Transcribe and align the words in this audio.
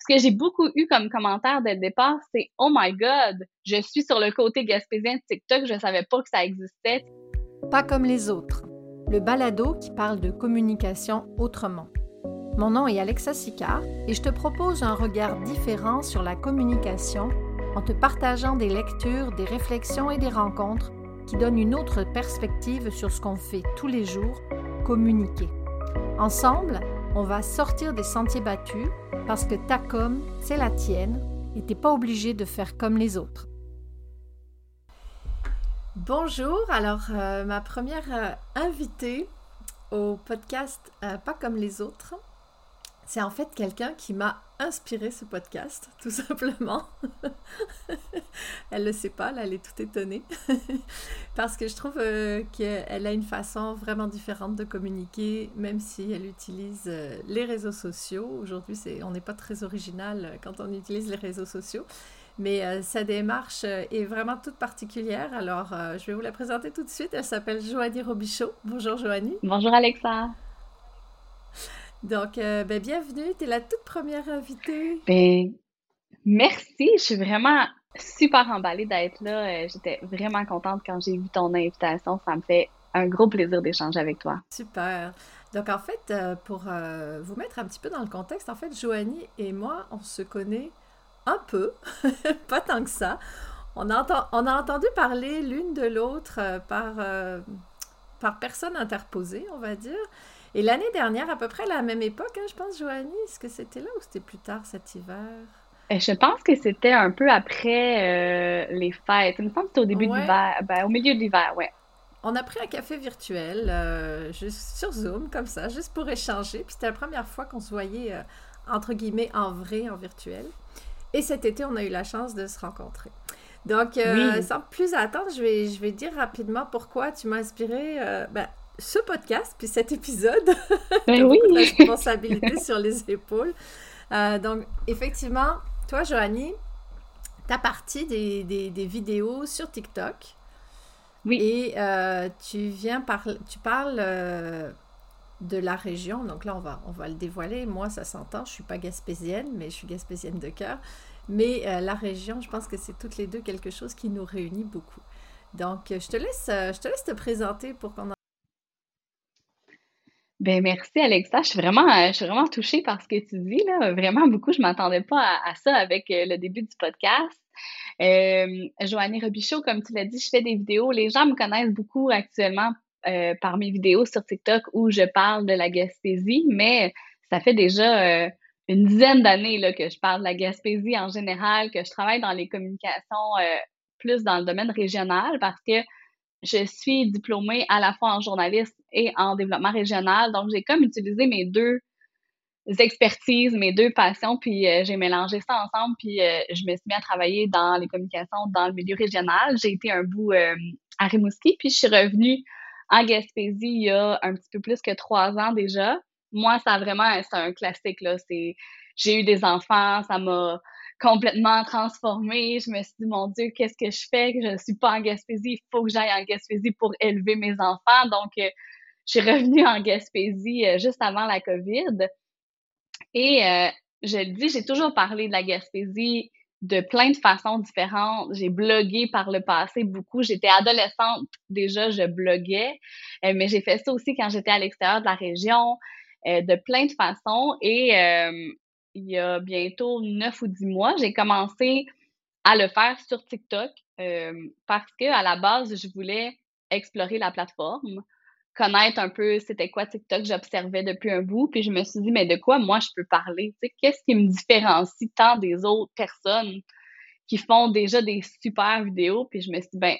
Ce 0.00 0.14
que 0.14 0.18
j'ai 0.18 0.30
beaucoup 0.30 0.68
eu 0.76 0.86
comme 0.86 1.10
commentaire 1.10 1.60
dès 1.62 1.74
le 1.74 1.80
départ, 1.80 2.16
c'est 2.34 2.48
Oh 2.58 2.70
my 2.72 2.92
God, 2.92 3.44
je 3.66 3.82
suis 3.82 4.02
sur 4.02 4.18
le 4.18 4.32
côté 4.32 4.64
gaspésien 4.64 5.16
de 5.16 5.20
TikTok, 5.28 5.66
je 5.66 5.78
savais 5.78 6.06
pas 6.08 6.22
que 6.22 6.28
ça 6.32 6.42
existait. 6.42 7.04
Pas 7.70 7.82
comme 7.82 8.04
les 8.04 8.30
autres. 8.30 8.64
Le 9.10 9.20
balado 9.20 9.74
qui 9.74 9.90
parle 9.90 10.18
de 10.18 10.30
communication 10.30 11.26
autrement. 11.36 11.88
Mon 12.56 12.70
nom 12.70 12.88
est 12.88 12.98
Alexa 12.98 13.34
Sicard 13.34 13.82
et 14.08 14.14
je 14.14 14.22
te 14.22 14.30
propose 14.30 14.82
un 14.82 14.94
regard 14.94 15.38
différent 15.40 16.02
sur 16.02 16.22
la 16.22 16.34
communication 16.34 17.28
en 17.76 17.82
te 17.82 17.92
partageant 17.92 18.56
des 18.56 18.70
lectures, 18.70 19.32
des 19.32 19.44
réflexions 19.44 20.10
et 20.10 20.18
des 20.18 20.28
rencontres 20.28 20.92
qui 21.26 21.36
donnent 21.36 21.58
une 21.58 21.74
autre 21.74 22.04
perspective 22.12 22.90
sur 22.90 23.10
ce 23.10 23.20
qu'on 23.20 23.36
fait 23.36 23.62
tous 23.76 23.86
les 23.86 24.04
jours, 24.04 24.40
communiquer. 24.84 25.48
Ensemble, 26.18 26.80
on 27.14 27.24
va 27.24 27.42
sortir 27.42 27.92
des 27.92 28.02
sentiers 28.02 28.40
battus 28.40 28.88
parce 29.26 29.44
que 29.44 29.54
ta 29.54 29.78
com, 29.78 30.22
c'est 30.40 30.56
la 30.56 30.70
tienne 30.70 31.20
et 31.56 31.62
t'es 31.62 31.74
pas 31.74 31.92
obligé 31.92 32.34
de 32.34 32.44
faire 32.44 32.76
comme 32.76 32.96
les 32.96 33.16
autres. 33.16 33.48
Bonjour, 35.96 36.58
alors 36.70 37.06
euh, 37.10 37.44
ma 37.44 37.60
première 37.60 38.12
euh, 38.12 38.30
invitée 38.54 39.28
au 39.90 40.16
podcast 40.24 40.80
euh, 41.04 41.18
Pas 41.18 41.34
comme 41.34 41.56
les 41.56 41.80
autres, 41.80 42.14
c'est 43.06 43.20
en 43.20 43.30
fait 43.30 43.48
quelqu'un 43.54 43.92
qui 43.94 44.14
m'a 44.14 44.40
inspiré 44.60 45.10
ce 45.10 45.24
podcast, 45.24 45.90
tout 46.02 46.10
simplement. 46.10 46.86
elle 48.70 48.84
le 48.84 48.92
sait 48.92 49.08
pas, 49.10 49.32
elle 49.36 49.54
est 49.54 49.64
toute 49.64 49.80
étonnée. 49.80 50.22
Parce 51.34 51.56
que 51.56 51.66
je 51.66 51.74
trouve 51.74 51.96
euh, 51.96 52.42
qu'elle 52.52 53.06
a 53.06 53.12
une 53.12 53.22
façon 53.22 53.74
vraiment 53.74 54.06
différente 54.06 54.54
de 54.54 54.64
communiquer, 54.64 55.50
même 55.56 55.80
si 55.80 56.12
elle 56.12 56.26
utilise 56.26 56.84
euh, 56.86 57.16
les 57.26 57.44
réseaux 57.44 57.72
sociaux. 57.72 58.28
Aujourd'hui, 58.42 58.78
on 59.02 59.10
n'est 59.10 59.20
pas 59.20 59.34
très 59.34 59.64
original 59.64 60.24
euh, 60.24 60.36
quand 60.42 60.60
on 60.60 60.72
utilise 60.72 61.08
les 61.08 61.16
réseaux 61.16 61.46
sociaux. 61.46 61.86
Mais 62.38 62.80
sa 62.80 63.04
démarche 63.04 63.64
est 63.64 64.04
vraiment 64.04 64.38
toute 64.38 64.54
particulière. 64.54 65.34
Alors, 65.34 65.74
je 65.98 66.06
vais 66.06 66.14
vous 66.14 66.22
la 66.22 66.32
présenter 66.32 66.70
tout 66.70 66.82
de 66.82 66.88
suite. 66.88 67.10
Elle 67.12 67.24
s'appelle 67.24 67.60
Joanie 67.60 68.00
Robichaud. 68.00 68.52
Bonjour 68.64 68.96
Joanie. 68.96 69.36
Bonjour 69.42 69.74
Alexa. 69.74 70.30
Donc, 72.02 72.38
euh, 72.38 72.64
ben, 72.64 72.80
bienvenue, 72.80 73.34
tu 73.38 73.44
es 73.44 73.46
la 73.46 73.60
toute 73.60 73.84
première 73.84 74.26
invitée. 74.30 75.00
Ben, 75.06 75.52
merci, 76.24 76.90
je 76.96 77.02
suis 77.02 77.16
vraiment 77.16 77.66
super 77.94 78.48
emballée 78.48 78.86
d'être 78.86 79.20
là. 79.20 79.46
Euh, 79.46 79.68
j'étais 79.68 80.00
vraiment 80.02 80.44
contente 80.46 80.80
quand 80.84 80.98
j'ai 81.00 81.18
vu 81.18 81.28
ton 81.28 81.52
invitation. 81.52 82.18
Ça 82.24 82.36
me 82.36 82.40
fait 82.40 82.70
un 82.94 83.06
gros 83.06 83.28
plaisir 83.28 83.60
d'échanger 83.60 84.00
avec 84.00 84.18
toi. 84.18 84.40
Super. 84.50 85.12
Donc, 85.52 85.68
en 85.68 85.78
fait, 85.78 86.00
euh, 86.10 86.36
pour 86.36 86.60
vous 86.60 87.36
mettre 87.36 87.58
un 87.58 87.64
petit 87.66 87.80
peu 87.80 87.90
dans 87.90 88.00
le 88.00 88.08
contexte, 88.08 88.48
en 88.48 88.54
fait, 88.54 88.74
Joanie 88.74 89.28
et 89.36 89.52
moi, 89.52 89.86
on 89.90 90.00
se 90.00 90.22
connaît 90.22 90.70
un 91.26 91.38
peu, 91.48 91.74
pas 92.48 92.62
tant 92.62 92.82
que 92.82 92.90
ça. 92.90 93.18
On 93.76 93.90
a, 93.90 94.28
on 94.32 94.46
a 94.46 94.60
entendu 94.60 94.86
parler 94.96 95.42
l'une 95.42 95.74
de 95.74 95.86
l'autre 95.86 96.40
par, 96.66 96.94
par 98.20 98.38
personne 98.38 98.76
interposée, 98.76 99.46
on 99.52 99.58
va 99.58 99.76
dire. 99.76 99.98
Et 100.54 100.62
l'année 100.62 100.90
dernière, 100.92 101.30
à 101.30 101.36
peu 101.36 101.48
près 101.48 101.62
à 101.64 101.66
la 101.76 101.82
même 101.82 102.02
époque, 102.02 102.36
hein, 102.36 102.46
je 102.48 102.54
pense, 102.54 102.78
Joanie, 102.78 103.08
est-ce 103.24 103.38
que 103.38 103.48
c'était 103.48 103.80
là 103.80 103.88
ou 103.96 104.00
c'était 104.00 104.20
plus 104.20 104.38
tard 104.38 104.62
cet 104.64 104.94
hiver? 104.94 105.16
Euh, 105.92 105.98
je 105.98 106.12
pense 106.12 106.42
que 106.42 106.56
c'était 106.56 106.92
un 106.92 107.10
peu 107.10 107.30
après 107.30 108.66
euh, 108.66 108.66
les 108.70 108.92
fêtes. 108.92 109.36
Il 109.38 109.46
me 109.46 109.50
semble 109.50 109.66
que 109.66 109.68
c'était 109.68 109.80
au 109.80 109.84
début 109.84 110.06
de 110.08 110.14
l'hiver, 110.14 110.56
ben, 110.64 110.84
au 110.84 110.88
milieu 110.88 111.14
de 111.14 111.20
l'hiver, 111.20 111.52
ouais. 111.56 111.72
On 112.22 112.34
a 112.36 112.42
pris 112.42 112.58
un 112.62 112.66
café 112.66 112.96
virtuel, 112.96 113.68
euh, 113.70 114.32
juste 114.32 114.76
sur 114.76 114.92
Zoom, 114.92 115.30
comme 115.30 115.46
ça, 115.46 115.68
juste 115.68 115.94
pour 115.94 116.08
échanger. 116.08 116.58
Puis 116.58 116.74
c'était 116.74 116.86
la 116.86 116.92
première 116.92 117.26
fois 117.26 117.44
qu'on 117.44 117.60
se 117.60 117.70
voyait, 117.70 118.12
entre 118.68 118.92
guillemets, 118.92 119.30
en 119.34 119.52
vrai, 119.52 119.88
en 119.88 119.96
virtuel. 119.96 120.44
Et 121.12 121.22
cet 121.22 121.44
été, 121.44 121.64
on 121.64 121.76
a 121.76 121.82
eu 121.82 121.88
la 121.88 122.04
chance 122.04 122.34
de 122.34 122.46
se 122.46 122.58
rencontrer. 122.58 123.10
Donc, 123.66 123.98
sans 124.42 124.60
plus 124.70 124.94
attendre, 124.94 125.30
je 125.34 125.40
vais, 125.40 125.66
je 125.68 125.80
vais 125.80 125.92
dire 125.92 126.12
rapidement 126.14 126.66
pourquoi 126.70 127.10
tu 127.10 127.26
m'as 127.26 127.38
inspiré. 127.38 127.96
Ben, 128.30 128.48
ce 128.78 128.98
podcast, 129.00 129.54
puis 129.58 129.68
cet 129.68 129.92
épisode. 129.92 130.56
Ben 131.06 131.24
oui. 131.24 131.38
de 131.48 131.54
responsabilité 131.54 132.58
sur 132.58 132.78
les 132.78 133.10
épaules. 133.10 133.54
Euh, 134.12 134.38
donc, 134.38 134.66
effectivement, 134.86 135.56
toi, 135.88 136.02
Joanie, 136.04 136.54
tu 137.46 137.54
as 137.54 137.58
parti 137.58 138.06
des, 138.06 138.44
des, 138.44 138.86
vidéos 138.86 139.46
sur 139.46 139.70
TikTok. 139.70 140.36
Oui. 141.24 141.38
Et 141.40 141.78
euh, 141.78 142.28
tu 142.50 142.68
viens 142.68 143.00
par, 143.00 143.26
tu 143.48 143.58
parles 143.58 143.98
euh, 143.98 144.72
de 145.40 145.58
la 145.58 145.76
région. 145.76 146.24
Donc 146.24 146.44
là, 146.44 146.56
on 146.56 146.60
va, 146.60 146.80
on 146.86 146.92
va 146.92 147.08
le 147.08 147.14
dévoiler. 147.14 147.66
Moi, 147.66 147.90
ça 147.90 148.04
s'entend. 148.04 148.44
Je 148.44 148.52
suis 148.52 148.62
pas 148.62 148.78
gaspésienne, 148.78 149.48
mais 149.54 149.66
je 149.66 149.74
suis 149.74 149.86
gaspésienne 149.86 150.38
de 150.38 150.48
cœur. 150.48 150.78
Mais 151.28 151.80
la 151.80 151.94
région, 151.94 152.40
je 152.40 152.48
pense 152.50 152.66
que 152.66 152.76
c'est 152.76 152.98
toutes 152.98 153.16
les 153.16 153.28
deux 153.28 153.40
quelque 153.40 153.70
chose 153.70 153.94
qui 153.94 154.08
nous 154.08 154.24
réunit 154.24 154.64
beaucoup. 154.64 155.00
Donc, 155.54 155.86
je 155.90 156.08
te 156.08 156.16
laisse, 156.16 156.46
je 156.48 156.80
te 156.80 156.88
laisse 156.88 157.04
te 157.04 157.12
présenter 157.12 157.72
pour 157.72 157.94
qu'on 157.94 158.10
en 158.10 158.14
ben 160.40 160.62
merci 160.62 160.98
Alexa, 160.98 161.42
je 161.42 161.50
suis 161.50 161.60
vraiment, 161.60 161.86
euh, 161.86 162.08
je 162.08 162.12
suis 162.14 162.24
vraiment 162.24 162.48
touchée 162.48 162.82
par 162.82 163.02
ce 163.02 163.08
que 163.08 163.20
tu 163.20 163.38
dis 163.40 163.62
là. 163.66 163.92
Vraiment 163.92 164.26
beaucoup, 164.26 164.52
je 164.52 164.62
m'attendais 164.62 165.02
pas 165.02 165.38
à, 165.44 165.54
ça 165.54 165.74
avec 165.76 166.10
euh, 166.10 166.24
le 166.26 166.38
début 166.38 166.62
du 166.62 166.74
podcast. 166.78 167.38
Euh, 168.00 168.68
Joannie 168.80 169.20
Robichaud, 169.20 169.60
comme 169.60 169.82
tu 169.82 169.92
l'as 169.92 170.06
dit, 170.06 170.18
je 170.18 170.30
fais 170.30 170.40
des 170.40 170.54
vidéos. 170.54 170.92
Les 170.92 171.10
gens 171.10 171.26
me 171.26 171.34
connaissent 171.34 171.74
beaucoup 171.74 172.08
actuellement 172.10 172.70
euh, 173.06 173.34
par 173.42 173.58
mes 173.58 173.70
vidéos 173.70 174.06
sur 174.06 174.24
TikTok 174.24 174.62
où 174.72 174.90
je 174.90 175.02
parle 175.12 175.44
de 175.44 175.52
la 175.52 175.68
Gaspésie, 175.68 176.46
mais 176.48 176.94
ça 177.30 177.40
fait 177.40 177.54
déjà 177.54 178.30
une 178.68 178.86
dizaine 178.86 179.22
d'années 179.22 179.58
là 179.58 179.74
que 179.74 179.90
je 179.90 179.98
parle 180.00 180.20
de 180.20 180.24
la 180.24 180.34
Gaspésie 180.34 180.98
en 180.98 181.10
général, 181.10 181.70
que 181.70 181.84
je 181.84 181.90
travaille 181.90 182.20
dans 182.20 182.32
les 182.32 182.48
communications 182.48 183.34
plus 183.98 184.24
dans 184.24 184.38
le 184.38 184.44
domaine 184.44 184.70
régional 184.70 185.38
parce 185.38 185.60
que 185.66 185.82
je 186.42 186.64
suis 186.64 187.10
diplômée 187.10 187.66
à 187.68 187.80
la 187.80 187.92
fois 187.94 188.14
en 188.14 188.20
journalisme 188.20 188.74
et 188.92 189.12
en 189.16 189.36
développement 189.36 189.72
régional. 189.72 190.32
Donc, 190.32 190.48
j'ai 190.52 190.62
comme 190.62 190.82
utilisé 190.82 191.26
mes 191.26 191.44
deux 191.44 191.80
expertises, 192.78 193.52
mes 193.54 193.72
deux 193.72 193.90
passions, 193.90 194.36
puis 194.36 194.66
euh, 194.66 194.84
j'ai 194.84 194.96
mélangé 194.96 195.40
ça 195.40 195.64
ensemble, 195.64 195.96
puis 195.98 196.20
euh, 196.20 196.40
je 196.50 196.62
me 196.66 196.76
suis 196.76 196.82
mis 196.86 196.94
à 196.94 197.00
travailler 197.00 197.46
dans 197.48 197.76
les 197.76 197.88
communications 197.88 198.46
dans 198.54 198.68
le 198.68 198.74
milieu 198.74 198.94
régional. 198.96 199.56
J'ai 199.60 199.72
été 199.72 199.90
un 199.90 200.04
bout 200.04 200.32
euh, 200.32 200.54
à 200.98 201.08
Rimouski, 201.08 201.56
puis 201.58 201.70
je 201.70 201.76
suis 201.76 201.88
revenue 201.88 202.44
en 202.90 203.04
Gaspésie 203.04 203.58
il 203.62 203.82
y 203.84 203.90
a 203.90 204.18
un 204.22 204.34
petit 204.34 204.48
peu 204.52 204.60
plus 204.60 204.80
que 204.82 204.94
trois 204.94 205.36
ans 205.38 205.52
déjà. 205.52 205.98
Moi, 206.32 206.58
ça 206.64 206.74
a 206.74 206.78
vraiment, 206.78 207.10
c'est 207.22 207.36
un 207.36 207.52
classique, 207.52 208.00
là. 208.00 208.16
C'est, 208.18 208.54
j'ai 208.94 209.20
eu 209.20 209.24
des 209.24 209.44
enfants, 209.44 210.02
ça 210.04 210.18
m'a 210.18 210.60
complètement 211.00 211.64
transformée. 211.64 212.60
Je 212.60 212.70
me 212.70 212.82
suis 212.82 212.92
dit, 213.00 213.06
mon 213.06 213.28
Dieu, 213.28 213.50
qu'est-ce 213.56 213.76
que 213.76 213.90
je 213.90 214.06
fais? 214.10 214.32
Je 214.34 214.52
ne 214.52 214.56
suis 214.58 214.74
pas 214.74 214.92
en 214.92 215.00
Gaspésie. 215.00 215.52
Il 215.54 215.60
faut 215.72 215.82
que 215.82 215.90
j'aille 215.90 216.12
en 216.12 216.22
Gaspésie 216.24 216.72
pour 216.72 216.92
élever 217.00 217.36
mes 217.36 217.54
enfants. 217.54 218.08
Donc, 218.10 218.32
euh, 218.38 218.50
je 219.06 219.18
suis 219.18 219.20
revenue 219.20 219.66
en 219.66 219.80
Gaspésie 219.80 220.66
euh, 220.66 220.78
juste 220.78 221.00
avant 221.00 221.26
la 221.26 221.40
COVID. 221.40 222.06
Et 223.14 223.44
euh, 223.44 223.68
je 224.02 224.18
le 224.18 224.32
dis, 224.34 224.50
j'ai 224.50 224.64
toujours 224.64 224.94
parlé 224.94 225.26
de 225.26 225.32
la 225.32 225.42
Gaspésie 225.42 226.30
de 226.60 226.82
plein 226.82 227.10
de 227.10 227.16
façons 227.16 227.58
différentes. 227.58 228.34
J'ai 228.34 228.50
blogué 228.50 229.08
par 229.10 229.30
le 229.30 229.40
passé 229.40 229.82
beaucoup. 229.82 230.22
J'étais 230.22 230.48
adolescente 230.48 231.26
déjà, 231.48 231.88
je 231.88 232.04
bloguais, 232.04 232.78
mais 233.22 233.48
j'ai 233.48 233.62
fait 233.62 233.78
ça 233.78 233.94
aussi 233.94 234.14
quand 234.14 234.28
j'étais 234.28 234.50
à 234.50 234.58
l'extérieur 234.58 235.00
de 235.00 235.06
la 235.06 235.14
région, 235.14 235.78
de 236.26 236.62
plein 236.62 236.84
de 236.84 236.92
façons. 236.92 237.56
Et 237.62 237.94
il 238.94 239.10
y 239.10 239.18
a 239.18 239.40
bientôt 239.40 240.00
neuf 240.00 240.42
ou 240.42 240.48
dix 240.48 240.66
mois, 240.66 240.94
j'ai 240.98 241.12
commencé 241.12 241.86
à 242.44 242.56
le 242.56 242.68
faire 242.68 242.98
sur 243.00 243.24
TikTok 243.24 243.70
euh, 244.00 244.32
parce 244.66 244.90
que 244.98 245.04
à 245.04 245.22
la 245.22 245.36
base, 245.36 245.74
je 245.80 245.88
voulais 245.94 246.36
explorer 246.70 247.18
la 247.18 247.30
plateforme, 247.30 248.02
connaître 248.54 248.98
un 248.98 249.08
peu 249.08 249.38
c'était 249.40 249.68
quoi 249.68 249.86
TikTok, 249.86 250.24
j'observais 250.24 250.82
depuis 250.82 251.10
un 251.10 251.22
bout, 251.22 251.48
puis 251.48 251.62
je 251.62 251.70
me 251.70 251.84
suis 251.84 252.00
dit, 252.00 252.10
mais 252.10 252.26
de 252.26 252.36
quoi 252.36 252.58
moi 252.58 252.80
je 252.80 252.88
peux 252.96 253.04
parler? 253.04 253.54
Qu'est-ce 253.80 254.02
qui 254.06 254.14
me 254.14 254.28
différencie 254.28 255.10
tant 255.14 255.38
des 255.38 255.64
autres 255.64 255.92
personnes 255.94 256.60
qui 257.28 257.36
font 257.36 257.68
déjà 257.68 258.02
des 258.02 258.22
super 258.42 258.84
vidéos? 258.84 259.26
Puis 259.26 259.42
je 259.42 259.50
me 259.50 259.60
suis 259.60 259.70
dit, 259.72 259.78
ben, 259.78 259.96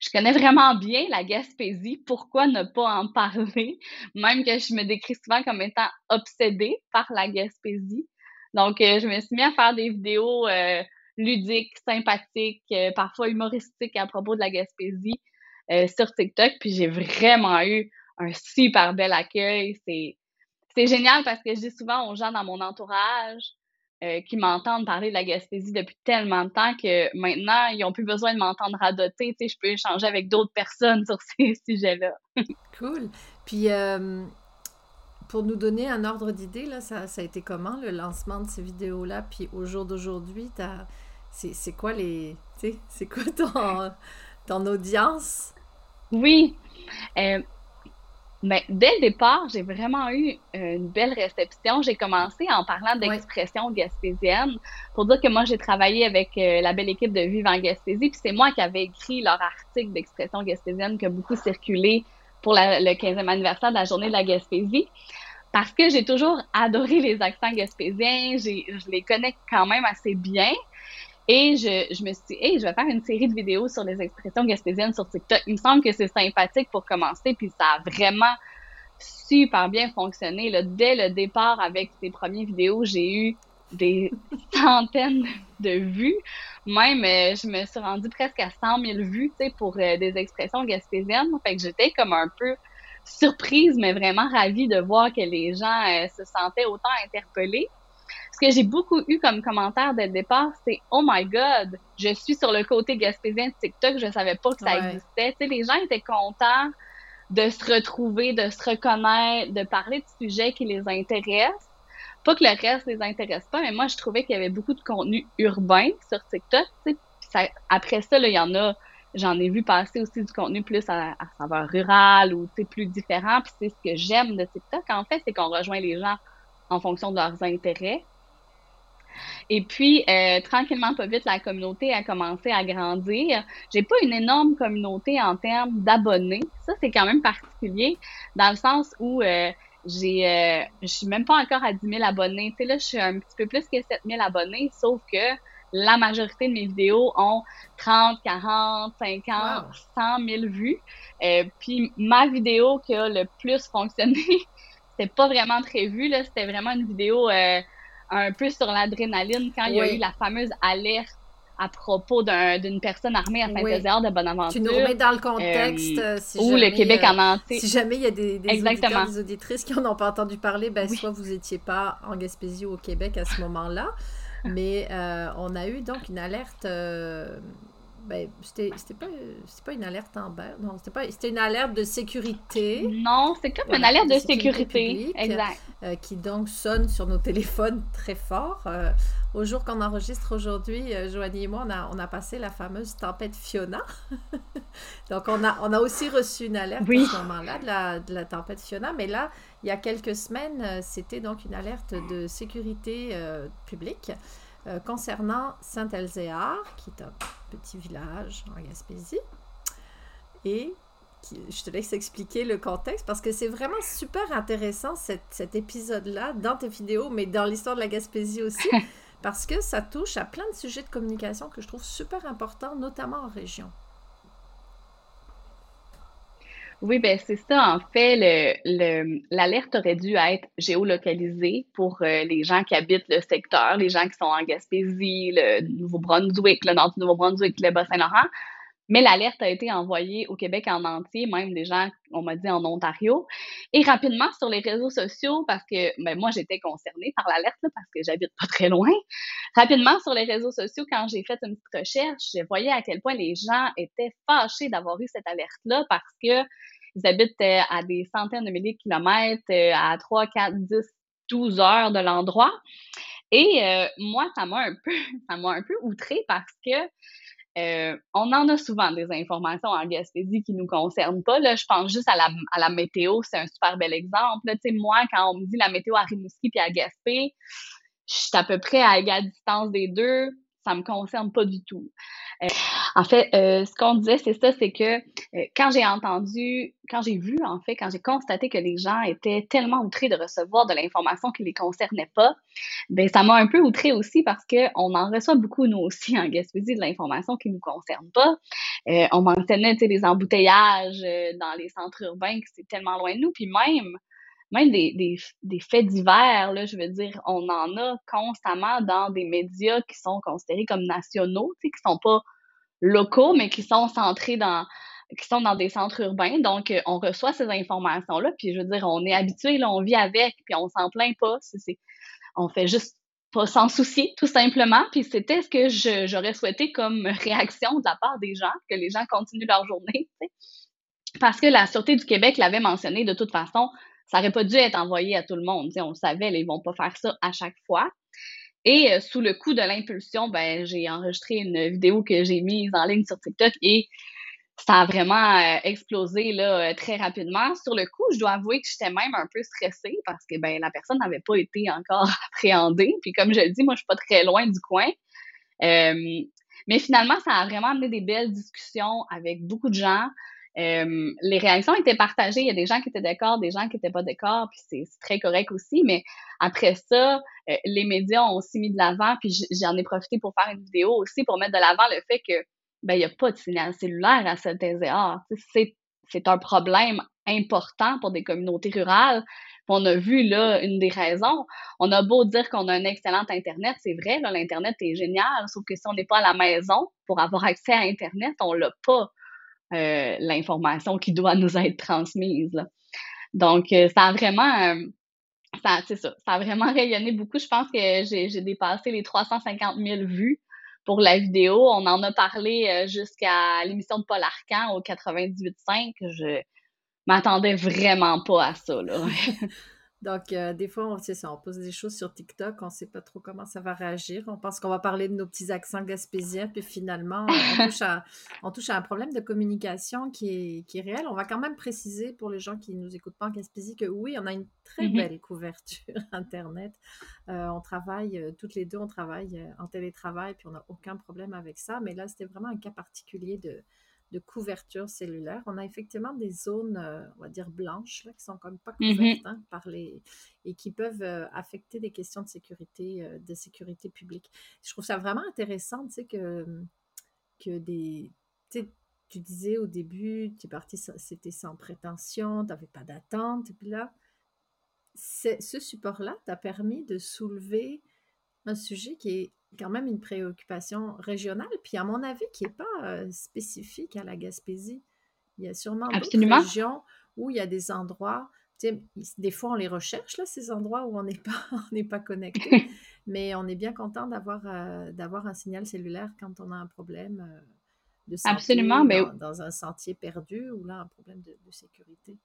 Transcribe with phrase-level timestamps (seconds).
[0.00, 2.02] je connais vraiment bien la Gaspésie.
[2.06, 3.78] Pourquoi ne pas en parler?
[4.14, 8.08] Même que je me décris souvent comme étant obsédée par la Gaspésie.
[8.54, 10.82] Donc, euh, je me suis mis à faire des vidéos euh,
[11.16, 15.20] ludiques, sympathiques, euh, parfois humoristiques à propos de la Gaspésie
[15.96, 16.54] sur TikTok.
[16.58, 19.76] Puis j'ai vraiment eu un super bel accueil.
[19.86, 23.44] C'est génial parce que je dis souvent aux gens dans mon entourage,
[24.02, 27.92] euh, qui m'entendent parler de la Gaspésie depuis tellement de temps que maintenant, ils n'ont
[27.92, 29.36] plus besoin de m'entendre radoter.
[29.38, 32.12] Tu sais, je peux échanger avec d'autres personnes sur ces sujets-là.
[32.78, 33.10] cool.
[33.44, 34.24] Puis, euh,
[35.28, 38.48] pour nous donner un ordre d'idée, là, ça, ça, a été comment le lancement de
[38.48, 39.22] ces vidéos-là?
[39.30, 40.50] Puis au jour d'aujourd'hui,
[41.30, 42.36] c'est quoi les.
[42.56, 43.92] C'est quoi ton,
[44.46, 45.54] ton audience?
[46.10, 46.56] Oui.
[47.18, 47.40] Euh,
[48.42, 51.82] mais ben, dès le départ, j'ai vraiment eu euh, une belle réception.
[51.82, 54.56] J'ai commencé en parlant d'expression gaspésienne
[54.94, 58.08] pour dire que moi, j'ai travaillé avec euh, la belle équipe de Vive en Gaspésie,
[58.10, 62.04] puis c'est moi qui avais écrit leur article d'expression gaspésienne qui a beaucoup circulé
[62.40, 64.88] pour le 15e anniversaire de la journée de la Gaspésie.
[65.52, 70.52] Parce que j'ai toujours adoré les accents gaspésiens, je les connais quand même assez bien.
[71.32, 73.84] Et je, je me suis dit, hey, je vais faire une série de vidéos sur
[73.84, 75.40] les expressions gaspésiennes sur TikTok.
[75.46, 78.34] Il me semble que c'est sympathique pour commencer, puis ça a vraiment
[78.98, 80.50] super bien fonctionné.
[80.64, 83.36] Dès le départ, avec ces premières vidéos, j'ai eu
[83.70, 84.10] des
[84.52, 85.24] centaines
[85.60, 86.16] de vues.
[86.66, 90.64] Même, euh, je me suis rendue presque à 100 000 vues, pour euh, des expressions
[90.64, 91.30] gaspésiennes.
[91.46, 92.56] Fait que j'étais comme un peu
[93.04, 97.68] surprise, mais vraiment ravie de voir que les gens euh, se sentaient autant interpellés.
[98.32, 102.14] Ce que j'ai beaucoup eu comme commentaire dès le départ, c'est Oh my God, je
[102.14, 105.36] suis sur le côté gaspésien de TikTok, je savais pas que ça existait.
[105.38, 106.70] Tu sais, les gens étaient contents
[107.30, 111.68] de se retrouver, de se reconnaître, de parler de sujets qui les intéressent.
[112.24, 114.74] Pas que le reste les intéresse pas, mais moi, je trouvais qu'il y avait beaucoup
[114.74, 116.66] de contenu urbain sur TikTok.
[116.86, 116.96] Tu
[117.32, 117.52] sais.
[117.68, 118.74] après ça, il y en a,
[119.14, 123.40] j'en ai vu passer aussi du contenu plus à, à saveur rurale ou plus différent.
[123.42, 126.16] Puis c'est ce que j'aime de TikTok, en fait, c'est qu'on rejoint les gens
[126.68, 128.06] en fonction de leurs intérêts.
[129.48, 133.44] Et puis, euh, tranquillement, pas vite, la communauté a commencé à grandir.
[133.74, 136.40] J'ai pas une énorme communauté en termes d'abonnés.
[136.64, 137.98] Ça, c'est quand même particulier,
[138.36, 139.50] dans le sens où euh,
[139.84, 142.54] j'ai, euh, je suis même pas encore à 10 000 abonnés.
[142.56, 145.36] Tu sais, là, je suis un petit peu plus que 7 000 abonnés, sauf que
[145.72, 147.42] la majorité de mes vidéos ont
[147.76, 149.64] 30, 40, 50,
[149.96, 150.78] 100 000 vues.
[151.58, 154.14] puis ma vidéo qui a le plus fonctionné,
[154.96, 156.22] c'était pas vraiment prévu, là.
[156.24, 157.28] C'était vraiment une vidéo
[158.10, 161.16] un peu sur l'adrénaline quand il y a eu la fameuse alerte
[161.60, 164.52] à propos d'une personne armée à Saint-Ézard de Bonaventure.
[164.52, 165.98] Tu nous remets dans le contexte.
[165.98, 167.60] Euh, si ou le Québec en entier.
[167.60, 170.38] Si jamais il y a des, des auditeurs, des auditrices qui n'en ont pas entendu
[170.38, 173.90] parler, ben, soit vous n'étiez pas en Gaspésie ou au Québec à ce moment-là,
[174.44, 177.36] mais euh, on a eu donc une alerte euh,
[178.10, 179.06] ben, c'était pas,
[179.64, 182.84] pas une alerte en Amber, non, c'était pas, c'était une alerte de sécurité.
[182.90, 185.60] Non, c'est comme une alerte de, sécurité, exact.
[185.84, 188.64] Euh, qui donc sonne sur nos téléphones très fort.
[188.66, 188.90] Euh,
[189.32, 192.50] au jour qu'on enregistre aujourd'hui, euh, Joanie et moi, on a, on a passé la
[192.50, 193.78] fameuse tempête Fiona.
[195.10, 198.12] donc on a, on a aussi reçu une alerte à ce moment-là de la, de
[198.12, 199.30] la tempête Fiona, mais là,
[199.62, 203.16] il y a quelques semaines, c'était donc une alerte de sécurité
[203.66, 204.10] publique.
[204.66, 207.12] Euh, concernant Saint-Elzéar, qui est un
[207.50, 209.18] petit village en Gaspésie.
[210.44, 210.74] Et
[211.48, 216.58] je te laisse expliquer le contexte parce que c'est vraiment super intéressant cet épisode-là dans
[216.58, 218.68] tes vidéos, mais dans l'histoire de la Gaspésie aussi,
[219.22, 222.76] parce que ça touche à plein de sujets de communication que je trouve super importants,
[222.76, 223.72] notamment en région.
[226.82, 227.74] Oui, ben c'est ça.
[227.74, 228.16] En fait,
[228.64, 233.90] le, l'alerte aurait dû être géolocalisée pour euh, les gens qui habitent le secteur, les
[233.90, 238.28] gens qui sont en Gaspésie, le Nouveau-Brunswick, le nord du Nouveau-Brunswick, le Bas-Saint-Laurent.
[238.88, 242.48] Mais l'alerte a été envoyée au Québec en entier, même des gens, on m'a dit,
[242.50, 243.26] en Ontario.
[243.72, 247.86] Et rapidement sur les réseaux sociaux, parce que ben, moi, j'étais concernée par l'alerte, parce
[247.94, 248.90] que j'habite pas très loin.
[249.54, 253.00] Rapidement sur les réseaux sociaux, quand j'ai fait une petite recherche, je voyais à quel
[253.00, 256.42] point les gens étaient fâchés d'avoir eu cette alerte-là parce que
[256.94, 260.68] ils habitent euh, à des centaines de milliers de kilomètres, euh, à 3, 4, 10,
[261.30, 262.52] 12 heures de l'endroit.
[263.30, 264.90] Et euh, moi, ça m'a un peu,
[265.30, 266.76] ça m'a un peu outré parce que
[268.14, 271.38] on en a souvent des informations en Gaspésie qui nous concernent pas.
[271.40, 274.50] Là, je pense juste à la, météo, c'est un super bel exemple.
[274.72, 277.34] Moi, quand on me dit la météo à Rimouski puis à Gaspé,
[278.08, 280.30] je suis à peu près à égale distance des deux.
[280.64, 281.90] Ça me concerne pas du tout.
[282.94, 285.02] En fait, ce qu'on disait, c'est ça, c'est que
[285.56, 289.46] quand j'ai entendu, quand j'ai vu, en fait, quand j'ai constaté que les gens étaient
[289.48, 292.34] tellement outrés de recevoir de l'information qui les concernait pas,
[292.88, 296.18] ben ça m'a un peu outré aussi parce que on en reçoit beaucoup nous aussi
[296.18, 298.36] en Gaspésie de l'information qui nous concerne pas.
[298.86, 301.00] on mentionnait, tu les embouteillages
[301.38, 303.96] dans les centres urbains, que c'est tellement loin de nous, puis même
[304.52, 309.24] même des, des, faits divers, là, je veux dire, on en a constamment dans des
[309.24, 312.20] médias qui sont considérés comme nationaux, qui sont pas
[312.80, 314.66] locaux, mais qui sont centrés dans
[315.18, 316.38] qui sont dans des centres urbains.
[316.38, 319.82] Donc, euh, on reçoit ces informations-là, puis je veux dire, on est habitué, là, on
[319.82, 321.36] vit avec, puis on s'en plaint pas.
[321.40, 321.78] C'est,
[322.36, 322.96] on fait juste
[323.32, 324.84] pas s'en soucier, tout simplement.
[324.92, 325.68] Puis c'était ce que
[326.06, 330.08] j'aurais souhaité comme réaction de la part des gens, que les gens continuent leur journée.
[331.18, 333.68] Parce que la Sûreté du Québec l'avait mentionné de toute façon,
[334.06, 335.70] ça aurait pas dû être envoyé à tout le monde.
[335.76, 337.90] on le savait, ils vont pas faire ça à chaque fois.
[338.64, 342.70] Et euh, sous le coup de l'impulsion, ben, j'ai enregistré une vidéo que j'ai mise
[342.74, 343.88] en ligne sur TikTok et
[344.66, 347.54] ça a vraiment euh, explosé là, euh, très rapidement.
[347.54, 350.60] Sur le coup, je dois avouer que j'étais même un peu stressée parce que ben,
[350.60, 352.94] la personne n'avait pas été encore appréhendée.
[353.02, 354.88] Puis comme je le dis, moi, je suis pas très loin du coin.
[355.60, 360.08] mais finalement, ça a vraiment amené des belles discussions avec beaucoup de gens.
[360.56, 362.40] Les réactions étaient partagées.
[362.40, 364.60] Il y a des gens qui étaient d'accord, des gens qui n'étaient pas d'accord, puis
[364.68, 365.82] c'est très correct aussi.
[365.84, 366.04] Mais
[366.38, 370.34] après ça, euh, les médias ont aussi mis de l'avant, puis j'en ai profité pour
[370.34, 372.44] faire une vidéo aussi pour mettre de l'avant le fait que
[372.82, 375.22] ben il n'y a pas de signal cellulaire à cette SDA.
[376.08, 379.24] C'est un problème important pour des communautés rurales.
[379.68, 381.46] on a vu là une des raisons.
[381.78, 385.62] On a beau dire qu'on a un excellent Internet, c'est vrai, l'Internet est génial, sauf
[385.64, 388.70] que si on n'est pas à la maison pour avoir accès à Internet, on l'a
[388.84, 389.10] pas.
[389.72, 392.60] Euh, l'information qui doit nous être transmise.
[393.34, 394.84] Donc, euh, ça a vraiment, euh,
[395.62, 397.38] ça, ça a vraiment rayonné beaucoup.
[397.38, 400.40] Je pense que j'ai dépassé les 350 000 vues
[400.84, 401.68] pour la vidéo.
[401.68, 405.92] On en a parlé jusqu'à l'émission de Paul Arcan au 98.5.
[406.00, 406.40] Je
[407.06, 408.80] m'attendais vraiment pas à ça.
[410.02, 412.86] Donc, euh, des fois, on, ça, on pose des choses sur TikTok, on ne sait
[412.86, 414.24] pas trop comment ça va réagir.
[414.28, 418.04] On pense qu'on va parler de nos petits accents gaspésiens, puis finalement, on touche à,
[418.42, 421.06] on touche à un problème de communication qui est, qui est, réel.
[421.06, 423.76] On va quand même préciser pour les gens qui ne nous écoutent pas en Gaspésie
[423.76, 424.96] que oui, on a une très mm-hmm.
[424.96, 426.72] belle couverture Internet.
[427.28, 430.96] Euh, on travaille, euh, toutes les deux, on travaille en télétravail, puis on n'a aucun
[430.96, 431.78] problème avec ça.
[431.80, 433.62] Mais là, c'était vraiment un cas particulier de
[434.10, 435.42] de couverture cellulaire.
[435.46, 438.72] On a effectivement des zones, euh, on va dire blanches, là, qui sont comme pas
[438.72, 439.28] couvertes mm-hmm.
[439.28, 440.02] hein, par les
[440.44, 444.30] et qui peuvent euh, affecter des questions de sécurité, euh, de sécurité publique.
[444.62, 446.64] Je trouve ça vraiment intéressant, tu sais que
[447.38, 448.12] que des,
[448.50, 453.54] tu disais au début, tu es parti, c'était sans prétention, tu n'avais pas d'attente, et
[453.54, 453.92] puis là,
[454.94, 457.82] ce support-là t'a permis de soulever
[458.46, 462.50] un sujet qui est quand même une préoccupation régionale, puis à mon avis, qui n'est
[462.50, 464.82] pas euh, spécifique à la Gaspésie.
[465.38, 466.82] Il y a sûrement d'autres régions
[467.16, 468.30] où il y a des endroits,
[469.18, 472.68] des fois on les recherche, là, ces endroits où on n'est pas, on pas connecté,
[473.06, 476.66] mais on est bien content d'avoir euh, d'avoir un signal cellulaire quand on a un
[476.66, 477.40] problème euh,
[478.06, 479.02] de santé Absolument, mais...
[479.14, 482.18] dans, un sentier perdu ou là un problème de sécurité.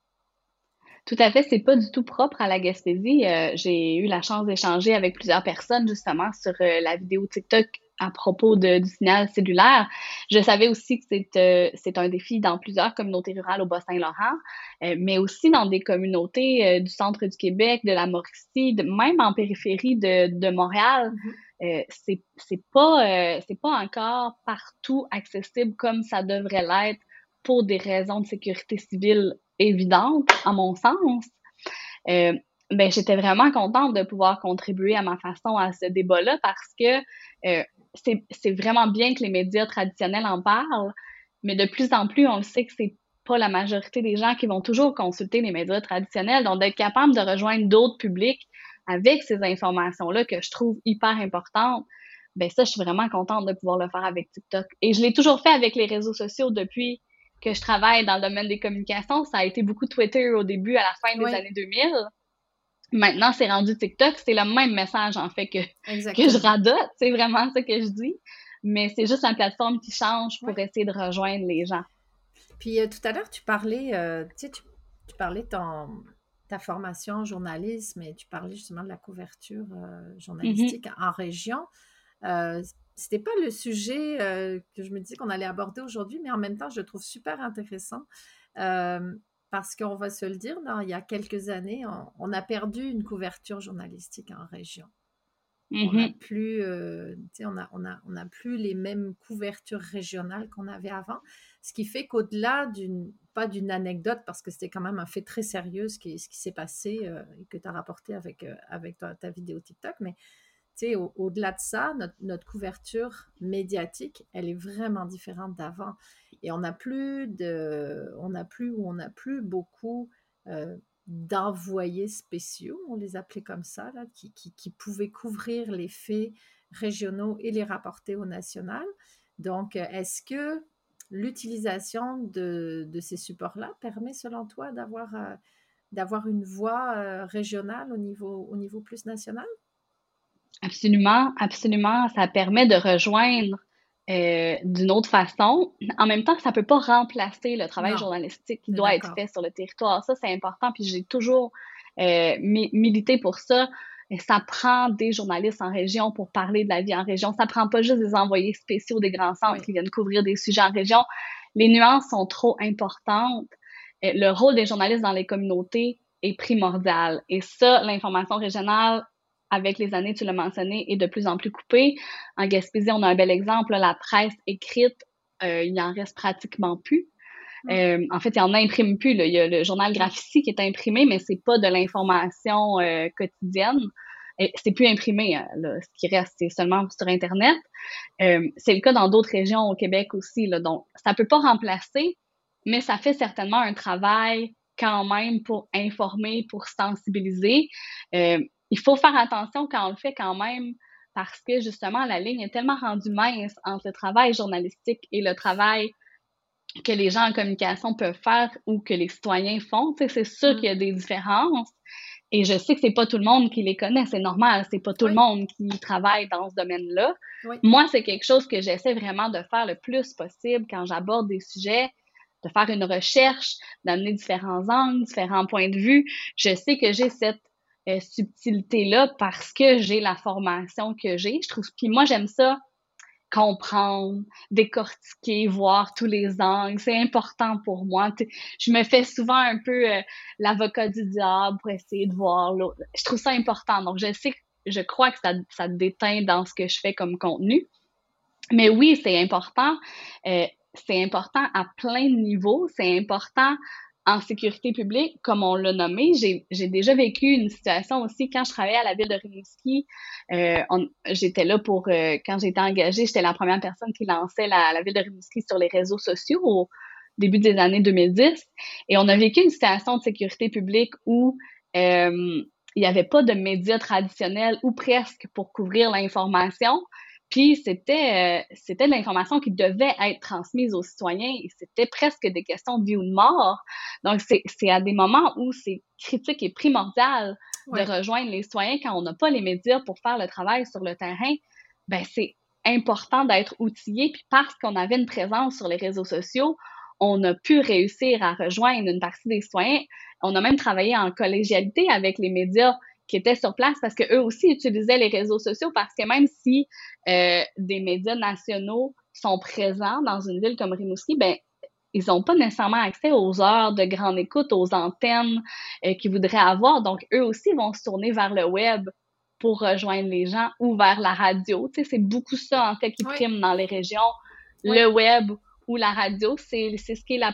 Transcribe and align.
Tout 1.06 1.16
à 1.20 1.32
fait, 1.32 1.44
c'est 1.44 1.60
pas 1.60 1.76
du 1.76 1.92
tout 1.92 2.04
propre 2.04 2.42
à 2.42 2.48
la 2.48 2.60
Gaspésie. 2.60 3.26
Euh, 3.26 3.52
j'ai 3.54 3.98
eu 3.98 4.08
la 4.08 4.24
chance 4.24 4.48
d'échanger 4.48 4.96
avec 4.96 5.14
plusieurs 5.14 5.44
personnes 5.44 5.88
justement 5.88 6.32
sur 6.34 6.54
euh, 6.62 6.82
la 6.82 6.98
vidéo 6.98 7.28
TikTok 7.28 7.68
à 8.00 8.10
propos 8.10 8.56
de, 8.56 8.80
du 8.80 8.90
signal 8.90 9.30
cellulaire. 9.30 9.88
Je 10.32 10.42
savais 10.42 10.68
aussi 10.68 11.00
que 11.00 11.06
c'est 11.08 11.30
euh, 11.38 11.70
c'est 11.76 12.00
un 12.00 12.10
défi 12.10 12.40
dans 12.40 12.58
plusieurs 12.58 12.96
communautés 12.96 13.34
rurales 13.34 13.62
au 13.62 13.68
Bas-Saint-Laurent, 13.68 14.36
mais 14.82 15.18
aussi 15.18 15.50
dans 15.50 15.66
des 15.68 15.80
communautés 15.80 16.82
du 16.82 16.90
centre 16.90 17.26
du 17.26 17.38
Québec, 17.38 17.82
de 17.86 17.94
la 17.94 18.06
Mauricie, 18.08 18.74
de, 18.74 18.84
même 18.84 19.22
en 19.22 19.34
périphérie 19.34 19.96
de, 19.96 20.28
de 20.38 20.50
Montréal. 20.50 21.14
Mm-hmm. 21.62 21.86
c'est 21.88 22.22
c'est 22.36 22.62
pas 22.74 23.40
c'est 23.48 23.62
pas 23.62 23.80
encore 23.82 24.34
partout 24.46 25.06
accessible 25.12 25.74
comme 25.76 26.04
ça 26.04 26.22
devrait 26.22 26.64
l'être 26.64 27.05
pour 27.46 27.64
des 27.64 27.78
raisons 27.78 28.20
de 28.20 28.28
sécurité 28.28 28.78
civile 28.78 29.36
évidente, 29.60 30.28
à 30.44 30.52
mon 30.52 30.76
sens, 30.76 31.26
euh, 32.10 32.34
ben, 32.72 32.92
j'étais 32.92 33.16
vraiment 33.16 33.52
contente 33.52 33.96
de 33.96 34.04
pouvoir 34.04 34.42
contribuer 34.42 34.96
à 34.96 35.02
ma 35.02 35.18
façon 35.18 35.56
à 35.56 35.72
ce 35.72 35.86
débat-là 35.86 36.40
parce 36.42 36.74
que 36.78 37.00
euh, 37.46 37.64
c'est 37.94 38.52
vraiment 38.52 38.88
bien 38.88 39.14
que 39.14 39.24
les 39.24 39.30
médias 39.30 39.66
traditionnels 39.68 40.26
en 40.26 40.42
parlent, 40.42 40.94
mais 41.44 41.56
de 41.56 41.66
plus 41.66 41.94
en 41.94 42.08
plus, 42.08 42.28
on 42.28 42.38
le 42.38 42.44
sait 42.44 42.66
que 42.66 42.74
c'est 42.76 42.96
pas 43.24 43.38
la 43.38 43.50
majorité 43.50 44.02
des 44.02 44.18
gens 44.18 44.36
qui 44.36 44.48
vont 44.48 44.62
toujours 44.62 44.94
consulter 44.94 45.42
les 45.42 45.52
médias 45.52 45.82
traditionnels. 45.82 46.44
Donc, 46.44 46.60
d'être 46.60 46.76
capable 46.76 47.16
de 47.16 47.22
rejoindre 47.22 47.68
d'autres 47.68 47.98
publics 47.98 48.42
avec 48.88 49.24
ces 49.24 49.44
informations-là 49.44 50.26
que 50.26 50.42
je 50.42 50.52
trouve 50.52 50.78
hyper 50.86 51.10
importantes, 51.10 51.86
ben 52.36 52.50
ça, 52.50 52.66
je 52.66 52.72
suis 52.72 52.82
vraiment 52.82 53.08
contente 53.10 53.46
de 53.46 53.54
pouvoir 53.54 53.78
le 53.78 53.90
faire 53.90 54.04
avec 54.04 54.32
TikTok. 54.32 54.66
Et 54.82 54.94
je 54.94 55.02
l'ai 55.02 55.14
toujours 55.14 55.42
fait 55.42 55.50
avec 55.50 55.76
les 55.76 55.86
réseaux 55.86 56.14
sociaux 56.14 56.52
depuis 56.52 57.02
que 57.46 57.54
je 57.54 57.62
travaille 57.62 58.06
dans 58.06 58.16
le 58.16 58.22
domaine 58.22 58.48
des 58.48 58.60
communications, 58.60 59.24
ça 59.24 59.38
a 59.38 59.46
été 59.46 59.62
beaucoup 59.62 59.86
Twitter 59.86 60.32
au 60.32 60.44
début, 60.44 60.76
à 60.76 60.82
la 60.82 60.94
fin 61.00 61.18
des 61.18 61.34
années 61.34 61.54
2000. 61.56 61.94
Maintenant, 62.92 63.32
c'est 63.34 63.48
rendu 63.48 63.78
TikTok. 63.78 64.16
C'est 64.18 64.34
le 64.34 64.52
même 64.54 64.74
message, 64.74 65.16
en 65.16 65.30
fait, 65.30 65.48
que, 65.48 65.60
que 65.60 66.30
je 66.30 66.42
radote. 66.42 66.90
C'est 66.98 67.12
vraiment 67.12 67.52
ça 67.54 67.62
que 67.62 67.80
je 67.80 67.88
dis. 67.88 68.16
Mais 68.64 68.92
c'est 68.96 69.06
juste 69.06 69.24
une 69.24 69.36
plateforme 69.36 69.80
qui 69.80 69.92
change 69.92 70.40
pour 70.40 70.58
essayer 70.58 70.86
de 70.86 70.92
rejoindre 70.92 71.46
les 71.48 71.66
gens. 71.66 71.84
Puis 72.60 72.80
euh, 72.80 72.88
tout 72.88 73.06
à 73.08 73.12
l'heure, 73.12 73.30
tu 73.30 73.44
parlais, 73.44 73.94
euh, 73.94 74.26
tu, 74.40 74.50
tu, 74.50 75.16
parlais 75.20 75.44
de 75.44 75.50
ta 76.48 76.60
formation 76.60 77.16
en 77.16 77.26
journalisme 77.26 78.02
et 78.02 78.16
tu 78.16 78.26
parlais 78.28 78.56
justement 78.56 78.84
de 78.84 78.90
la 78.90 78.98
couverture 78.98 79.66
euh, 79.72 80.14
journalistique 80.18 80.88
mm-hmm. 80.88 81.10
en 81.10 81.12
région 81.12 81.60
c'était 82.96 83.20
pas 83.20 83.32
le 83.44 83.52
sujet 83.52 84.22
euh, 84.22 84.60
que 84.74 84.84
je 84.84 84.92
me 84.92 85.00
disais 85.00 85.16
qu'on 85.16 85.30
allait 85.30 85.46
aborder 85.46 85.82
aujourd'hui, 85.82 86.20
mais 86.24 86.32
en 86.32 86.38
même 86.38 86.58
temps, 86.58 86.70
je 86.70 86.80
le 86.80 86.86
trouve 86.86 87.04
super 87.04 87.42
intéressant 87.42 88.04
euh, 88.58 89.14
parce 89.52 89.76
qu'on 89.76 89.96
va 89.96 90.10
se 90.10 90.26
le 90.26 90.38
dire, 90.38 90.58
il 90.82 90.90
y 90.90 90.94
a 90.94 91.02
quelques 91.02 91.50
années, 91.50 91.84
on, 92.20 92.34
a 92.34 92.42
perdu 92.42 92.84
une 92.84 93.04
couverture 93.04 93.60
journalistique 93.60 94.32
en 94.32 94.46
région. 94.48 94.88
On 95.72 95.92
n'a 95.92 96.08
mm-hmm. 96.08 96.18
plus, 96.20 96.62
euh, 96.62 97.16
on 97.40 97.58
a, 97.58 97.68
on, 97.72 97.86
a, 97.86 98.00
on 98.06 98.16
a 98.16 98.26
plus 98.28 98.56
les 98.56 98.76
mêmes 98.76 99.16
couvertures 99.28 99.82
régionales 99.82 100.48
qu'on 100.50 100.68
avait 100.68 100.90
avant, 100.90 101.20
ce 101.62 101.74
qui 101.74 101.86
fait 101.86 102.06
qu'au-delà 102.06 102.68
d'une, 102.68 103.12
pas 103.34 103.48
d'une 103.48 103.72
anecdote, 103.72 104.20
parce 104.26 104.42
que 104.42 104.52
c'était 104.52 104.70
quand 104.70 104.82
même 104.82 105.00
un 105.00 105.08
fait 105.08 105.24
très 105.24 105.42
sérieux 105.42 105.90
ce 105.90 106.00
qui, 106.00 106.20
ce 106.20 106.30
qui 106.30 106.38
s'est 106.38 106.52
passé 106.52 107.12
et 107.40 107.46
que 107.46 107.58
tu 107.58 107.68
as 107.68 107.72
rapporté 107.72 108.14
avec, 108.14 108.46
avec 108.70 108.98
ta, 109.00 109.16
ta 109.16 109.32
vidéo 109.32 109.60
TikTok, 109.60 109.96
mais 110.00 110.16
au-delà 111.16 111.52
de 111.52 111.60
ça, 111.60 111.96
notre, 112.22 112.46
couverture 112.46 113.30
médiatique, 113.40 114.26
elle 114.34 114.50
est 114.50 114.56
vraiment 114.56 115.06
différente 115.06 115.56
d'avant. 115.56 115.96
Et 116.44 116.52
on 116.52 116.60
n'a 116.60 116.74
plus 116.74 117.28
de, 117.28 118.14
on 118.20 118.30
n'a 118.30 118.46
plus 118.46 118.70
ou 118.70 118.88
on 118.88 118.94
n'a 118.94 119.10
plus 119.10 119.42
beaucoup 119.42 120.10
euh, 120.48 120.78
d'envoyés 121.08 122.08
spéciaux, 122.08 122.80
on 122.90 122.96
les 122.96 123.16
appelait 123.16 123.42
comme 123.42 123.64
ça, 123.64 123.92
là, 123.94 124.06
qui, 124.14 124.32
qui, 124.32 124.70
pouvaient 124.72 125.12
couvrir 125.12 125.72
les 125.72 125.88
faits 125.88 126.32
régionaux 126.72 127.38
et 127.40 127.52
les 127.52 127.64
rapporter 127.64 128.16
au 128.16 128.26
national. 128.26 128.86
Donc, 129.38 129.76
est-ce 129.76 130.22
que 130.24 130.64
l'utilisation 131.12 132.18
de, 132.18 132.86
de, 132.90 133.00
ces 133.00 133.18
supports-là 133.18 133.74
permet, 133.82 134.14
selon 134.14 134.46
toi, 134.46 134.72
d'avoir 134.72 135.14
euh, 135.16 135.36
d'avoir 135.92 136.28
une 136.28 136.44
voix 136.44 136.98
euh, 136.98 137.26
régionale 137.26 137.92
au 137.92 137.98
niveau, 137.98 138.48
au 138.50 138.58
niveau 138.58 138.82
plus 138.82 139.06
national? 139.06 139.46
Absolument, 140.62 141.34
absolument. 141.40 142.08
Ça 142.16 142.28
permet 142.28 142.68
de 142.68 142.76
rejoindre 142.76 143.58
euh, 144.10 144.56
d'une 144.64 144.92
autre 144.92 145.10
façon. 145.10 145.74
En 145.98 146.06
même 146.08 146.24
temps, 146.24 146.38
ça 146.40 146.52
peut 146.52 146.64
pas 146.64 146.80
remplacer 146.80 147.56
le 147.56 147.68
travail 147.68 147.98
journalistique 147.98 148.62
qui 148.62 148.72
doit 148.72 148.96
être 148.96 149.14
fait 149.16 149.28
sur 149.28 149.42
le 149.42 149.52
territoire. 149.52 150.04
Ça, 150.04 150.16
c'est 150.16 150.32
important. 150.32 150.72
Puis 150.72 150.84
j'ai 150.84 151.04
toujours 151.04 151.52
militer 151.98 153.18
pour 153.18 153.40
ça. 153.40 153.70
Et 154.12 154.20
ça 154.20 154.40
prend 154.40 154.90
des 154.90 155.12
journalistes 155.12 155.62
en 155.62 155.72
région 155.72 156.12
pour 156.12 156.32
parler 156.32 156.64
de 156.64 156.70
la 156.70 156.82
vie 156.82 156.96
en 156.96 157.04
région. 157.04 157.34
Ça 157.34 157.48
prend 157.48 157.68
pas 157.68 157.82
juste 157.82 158.00
des 158.00 158.14
envoyés 158.14 158.54
spéciaux 158.54 159.00
des 159.00 159.12
grands 159.12 159.34
centres 159.34 159.64
qui 159.64 159.72
viennent 159.72 159.90
couvrir 159.90 160.24
des 160.24 160.36
sujets 160.36 160.62
en 160.62 160.72
région. 160.72 161.00
Les 161.56 161.70
nuances 161.70 162.10
sont 162.10 162.26
trop 162.28 162.56
importantes. 162.60 163.50
Le 164.04 164.30
rôle 164.30 164.54
des 164.54 164.68
journalistes 164.68 165.02
dans 165.02 165.12
les 165.12 165.26
communautés 165.26 165.98
est 166.22 166.38
primordial. 166.38 167.24
Et 167.30 167.42
ça, 167.42 167.82
l'information 167.82 168.36
régionale, 168.36 169.04
avec 169.50 169.78
les 169.78 169.94
années, 169.94 170.14
tu 170.14 170.24
l'as 170.24 170.34
mentionné, 170.34 170.86
est 170.92 170.98
de 170.98 171.06
plus 171.06 171.28
en 171.28 171.38
plus 171.38 171.52
coupée. 171.52 171.96
En 172.38 172.48
Gaspésie, 172.48 172.92
on 172.92 173.04
a 173.04 173.08
un 173.08 173.16
bel 173.16 173.32
exemple. 173.32 173.74
la 173.74 173.96
presse 174.00 174.34
écrite, 174.48 174.98
euh, 175.44 175.64
il 175.64 175.80
en 175.80 175.94
reste 175.94 176.16
pratiquement 176.16 176.78
plus. 176.78 177.08
Mm. 177.66 177.72
Euh, 177.72 178.06
en 178.12 178.20
fait, 178.20 178.30
il 178.30 178.40
y 178.40 178.42
en 178.42 178.54
imprime 178.54 178.98
plus. 178.98 179.12
Il 179.12 179.32
y 179.32 179.40
a 179.40 179.48
le 179.48 179.64
journal 179.64 179.94
Graphici 179.94 180.42
qui 180.42 180.50
est 180.50 180.60
imprimé, 180.60 181.06
mais 181.06 181.20
c'est 181.20 181.42
pas 181.44 181.58
de 181.58 181.68
l'information 181.68 182.80
euh, 182.80 183.08
quotidienne. 183.18 183.80
C'est 184.62 184.74
plus 184.74 184.88
imprimé. 184.88 185.40
Ce 185.64 185.88
qui 185.98 186.14
reste, 186.14 186.34
c'est 186.38 186.50
seulement 186.50 186.86
sur 186.90 187.08
Internet. 187.08 187.56
c'est 188.20 188.74
le 188.74 188.82
cas 188.82 188.92
dans 188.92 189.08
d'autres 189.08 189.30
régions 189.32 189.62
au 189.62 189.76
Québec 189.76 190.14
aussi. 190.14 190.48
Là, 190.48 190.60
donc, 190.60 190.84
ça 191.06 191.14
peut 191.14 191.26
pas 191.26 191.40
remplacer, 191.40 192.18
mais 192.66 192.82
ça 192.82 192.98
fait 192.98 193.14
certainement 193.14 193.62
un 193.62 193.74
travail 193.74 194.54
quand 194.78 195.06
même 195.06 195.42
pour 195.44 195.70
informer, 195.74 196.46
pour 196.50 196.68
sensibiliser. 196.68 197.70
Euh, 198.14 198.40
il 198.72 198.80
faut 198.80 198.96
faire 198.96 199.16
attention 199.16 199.68
quand 199.68 199.88
on 199.88 199.92
le 199.92 199.98
fait 199.98 200.14
quand 200.14 200.36
même 200.36 200.74
parce 201.14 201.42
que 201.48 201.62
justement, 201.62 202.06
la 202.06 202.20
ligne 202.20 202.42
est 202.42 202.50
tellement 202.50 202.76
rendue 202.76 203.10
mince 203.10 203.56
entre 203.64 203.88
le 203.88 203.94
travail 203.94 204.34
journalistique 204.34 205.08
et 205.12 205.22
le 205.22 205.34
travail 205.34 205.90
que 206.84 206.92
les 206.92 207.10
gens 207.10 207.30
en 207.30 207.32
communication 207.32 207.94
peuvent 207.94 208.20
faire 208.22 208.50
ou 208.66 208.82
que 208.82 208.94
les 208.94 209.08
citoyens 209.08 209.60
font. 209.62 209.96
c'est 209.98 210.26
sûr 210.26 210.52
mm. 210.52 210.56
qu'il 210.56 210.66
y 210.66 210.70
a 210.70 210.76
des 210.76 210.92
différences. 210.92 211.72
Et 212.32 212.44
je 212.44 212.58
sais 212.58 212.76
que 212.76 212.82
c'est 212.82 212.92
pas 212.92 213.06
tout 213.06 213.18
le 213.18 213.24
monde 213.24 213.50
qui 213.50 213.64
les 213.64 213.78
connaît, 213.78 214.06
c'est 214.08 214.20
normal, 214.20 214.66
c'est 214.70 214.84
pas 214.84 214.94
tout 214.94 215.08
le 215.08 215.14
monde 215.14 215.48
qui 215.48 215.70
travaille 215.80 216.28
dans 216.28 216.50
ce 216.50 216.56
domaine-là. 216.56 217.14
Moi, 217.64 217.86
c'est 217.90 218.04
quelque 218.04 218.26
chose 218.26 218.46
que 218.48 218.60
j'essaie 218.60 218.94
vraiment 218.94 219.30
de 219.30 219.40
faire 219.50 219.66
le 219.66 219.76
plus 219.76 220.14
possible 220.14 220.66
quand 220.70 220.86
j'aborde 220.86 221.30
des 221.30 221.40
sujets 221.40 221.90
de 222.46 222.50
faire 222.50 222.70
une 222.70 222.84
recherche, 222.84 223.56
d'amener 223.84 224.14
différents 224.14 224.70
angles, 224.70 225.04
différents 225.06 225.48
points 225.48 225.70
de 225.70 225.80
vue. 225.80 226.06
Je 226.38 226.56
sais 226.56 226.78
que 226.78 226.94
j'ai 226.94 227.10
cette 227.10 227.42
euh, 227.88 228.00
subtilité-là 228.00 229.14
parce 229.20 229.54
que 229.54 229.80
j'ai 229.80 230.00
la 230.00 230.16
formation 230.16 230.94
que 230.94 231.18
j'ai. 231.18 231.40
Je 231.42 231.48
trouve, 231.48 231.66
puis 231.78 231.90
moi, 231.90 232.06
j'aime 232.06 232.28
ça 232.28 232.60
comprendre, 233.32 234.24
décortiquer, 234.52 235.48
voir 235.48 235.94
tous 235.94 236.06
les 236.06 236.40
angles. 236.40 236.80
C'est 236.80 236.98
important 236.98 237.58
pour 237.66 237.86
moi. 237.86 238.14
je 238.60 238.72
me 238.72 238.84
fais 238.84 239.04
souvent 239.04 239.36
un 239.36 239.58
peu 239.58 239.92
euh, 239.92 240.02
l'avocat 240.40 240.88
du 240.88 241.04
diable 241.04 241.58
pour 241.62 241.72
essayer 241.72 242.08
de 242.08 242.16
voir 242.16 242.54
l'autre. 242.54 242.80
Je 242.98 243.04
trouve 243.04 243.20
ça 243.20 243.32
important. 243.32 243.84
Donc, 243.84 243.98
je 244.00 244.14
sais, 244.14 244.34
je 244.66 244.80
crois 244.82 245.12
que 245.12 245.20
ça, 245.22 245.34
ça 245.50 245.68
déteint 245.68 246.22
dans 246.22 246.46
ce 246.46 246.54
que 246.54 246.68
je 246.68 246.80
fais 246.80 246.94
comme 246.94 247.18
contenu. 247.18 247.68
Mais 248.52 248.70
oui, 248.70 249.00
c'est 249.04 249.22
important. 249.22 249.78
Euh, 250.28 250.48
c'est 250.74 251.04
important 251.04 251.46
à 251.54 251.66
plein 251.78 252.10
de 252.10 252.16
niveaux. 252.16 252.68
C'est 252.76 252.98
important 252.98 253.58
en 254.06 254.22
sécurité 254.22 254.72
publique, 254.72 255.20
comme 255.24 255.44
on 255.44 255.56
l'a 255.56 255.74
nommé. 255.74 256.12
J'ai 256.14 256.68
déjà 256.68 256.94
vécu 256.94 257.26
une 257.26 257.50
situation 257.50 258.02
aussi 258.02 258.30
quand 258.30 258.44
je 258.44 258.52
travaillais 258.52 258.78
à 258.78 258.84
la 258.84 258.94
ville 258.94 259.08
de 259.08 259.16
Rimouski. 259.16 259.88
Euh, 260.32 260.62
j'étais 261.08 261.44
là 261.44 261.58
pour, 261.58 261.88
euh, 261.88 262.18
quand 262.26 262.40
j'étais 262.40 262.60
engagée, 262.60 263.06
j'étais 263.06 263.24
la 263.24 263.34
première 263.34 263.60
personne 263.60 263.92
qui 263.94 264.06
lançait 264.06 264.48
la, 264.48 264.82
ville 264.84 264.94
de 264.94 265.00
Rimouski 265.00 265.42
sur 265.42 265.58
les 265.58 265.70
réseaux 265.72 265.98
sociaux 265.98 266.42
au 266.44 266.70
début 267.18 267.40
des 267.40 267.58
années 267.58 267.82
2010. 267.82 268.44
Et 268.90 268.98
on 268.98 269.08
a 269.08 269.18
vécu 269.18 269.42
une 269.42 269.50
situation 269.50 269.98
de 269.98 270.04
sécurité 270.04 270.50
publique 270.50 270.94
où 271.06 271.38
euh, 271.76 272.44
il 272.76 272.80
n'y 272.82 272.86
avait 272.86 273.06
pas 273.06 273.24
de 273.24 273.34
médias 273.34 273.80
traditionnels 273.80 274.60
ou 274.62 274.72
presque 274.72 275.28
pour 275.34 275.52
couvrir 275.52 275.90
l'information. 275.90 276.82
Puis 277.30 277.56
c'était 277.58 278.42
euh, 278.42 278.56
c'était 278.56 278.86
de 278.86 278.92
l'information 278.92 279.40
qui 279.40 279.52
devait 279.52 279.96
être 280.00 280.20
transmise 280.20 280.74
aux 280.74 280.84
citoyens 280.84 281.34
et 281.44 281.48
c'était 281.58 281.88
presque 281.88 282.28
des 282.28 282.44
questions 282.44 282.78
de 282.80 282.86
vie 282.86 282.96
ou 282.96 283.04
de 283.04 283.14
mort. 283.14 283.58
Donc 284.04 284.22
c'est 284.22 284.70
à 284.70 284.82
des 284.82 284.94
moments 284.94 285.34
où 285.38 285.52
c'est 285.52 285.82
critique 286.00 286.44
et 286.44 286.52
primordial 286.52 287.36
de 287.68 287.82
rejoindre 287.82 288.30
les 288.30 288.44
citoyens 288.44 288.78
quand 288.82 288.96
on 288.96 289.02
n'a 289.02 289.14
pas 289.14 289.30
les 289.30 289.42
médias 289.42 289.80
pour 289.86 289.98
faire 290.00 290.18
le 290.18 290.28
travail 290.28 290.66
sur 290.66 290.82
le 290.82 290.96
terrain. 290.96 291.34
Ben 291.88 292.04
c'est 292.10 292.36
important 292.66 293.26
d'être 293.26 293.56
outillé 293.60 294.12
puis 294.12 294.26
parce 294.30 294.54
qu'on 294.62 294.76
avait 294.76 294.98
une 294.98 295.06
présence 295.06 295.58
sur 295.58 295.68
les 295.68 295.78
réseaux 295.78 296.06
sociaux, 296.06 296.58
on 297.00 297.24
a 297.24 297.34
pu 297.34 297.60
réussir 297.60 298.24
à 298.24 298.34
rejoindre 298.34 298.90
une 298.90 299.00
partie 299.00 299.28
des 299.28 299.42
citoyens. 299.42 299.82
On 300.22 300.36
a 300.36 300.42
même 300.42 300.56
travaillé 300.56 300.96
en 300.96 301.12
collégialité 301.12 301.86
avec 301.90 302.18
les 302.20 302.30
médias 302.30 302.76
qui 303.08 303.18
étaient 303.18 303.36
sur 303.36 303.56
place 303.56 303.78
parce 303.82 303.96
qu'eux 303.96 304.22
aussi 304.22 304.52
utilisaient 304.52 304.98
les 304.98 305.10
réseaux 305.10 305.40
sociaux 305.40 305.72
parce 305.74 305.94
que 305.98 306.08
même 306.08 306.28
si 306.28 306.68
euh, 307.08 307.44
des 307.58 307.80
médias 307.80 308.16
nationaux 308.16 308.96
sont 309.14 309.40
présents 309.40 310.02
dans 310.02 310.22
une 310.22 310.42
ville 310.42 310.56
comme 310.58 310.74
Rimouski, 310.74 311.16
ben 311.18 311.36
ils 311.94 312.04
n'ont 312.08 312.24
pas 312.24 312.36
nécessairement 312.36 312.82
accès 312.82 313.12
aux 313.12 313.42
heures 313.42 313.74
de 313.74 313.86
grande 313.86 314.20
écoute, 314.20 314.52
aux 314.52 314.74
antennes 314.74 315.42
euh, 315.86 315.94
qu'ils 315.94 316.12
voudraient 316.12 316.38
avoir. 316.38 316.82
Donc, 316.82 317.06
eux 317.14 317.24
aussi 317.24 317.54
vont 317.54 317.72
se 317.72 317.84
tourner 317.84 318.12
vers 318.12 318.34
le 318.34 318.46
web 318.46 318.90
pour 319.40 319.60
rejoindre 319.60 320.10
les 320.10 320.26
gens 320.26 320.50
ou 320.60 320.76
vers 320.76 321.00
la 321.00 321.14
radio. 321.14 321.70
Tu 321.74 321.84
sais, 321.84 321.90
c'est 321.92 322.00
beaucoup 322.00 322.36
ça, 322.36 322.70
en 322.70 322.76
fait, 322.76 322.92
qui 322.92 323.06
prime 323.06 323.40
dans 323.40 323.54
les 323.54 323.66
régions. 323.66 324.02
Le 324.66 324.88
web 324.88 325.32
ou 325.68 325.78
la 325.78 325.92
radio, 325.92 326.36
c'est 326.38 326.76
ce 326.78 327.06
qui 327.06 327.16
est 327.16 327.18
la 327.18 327.34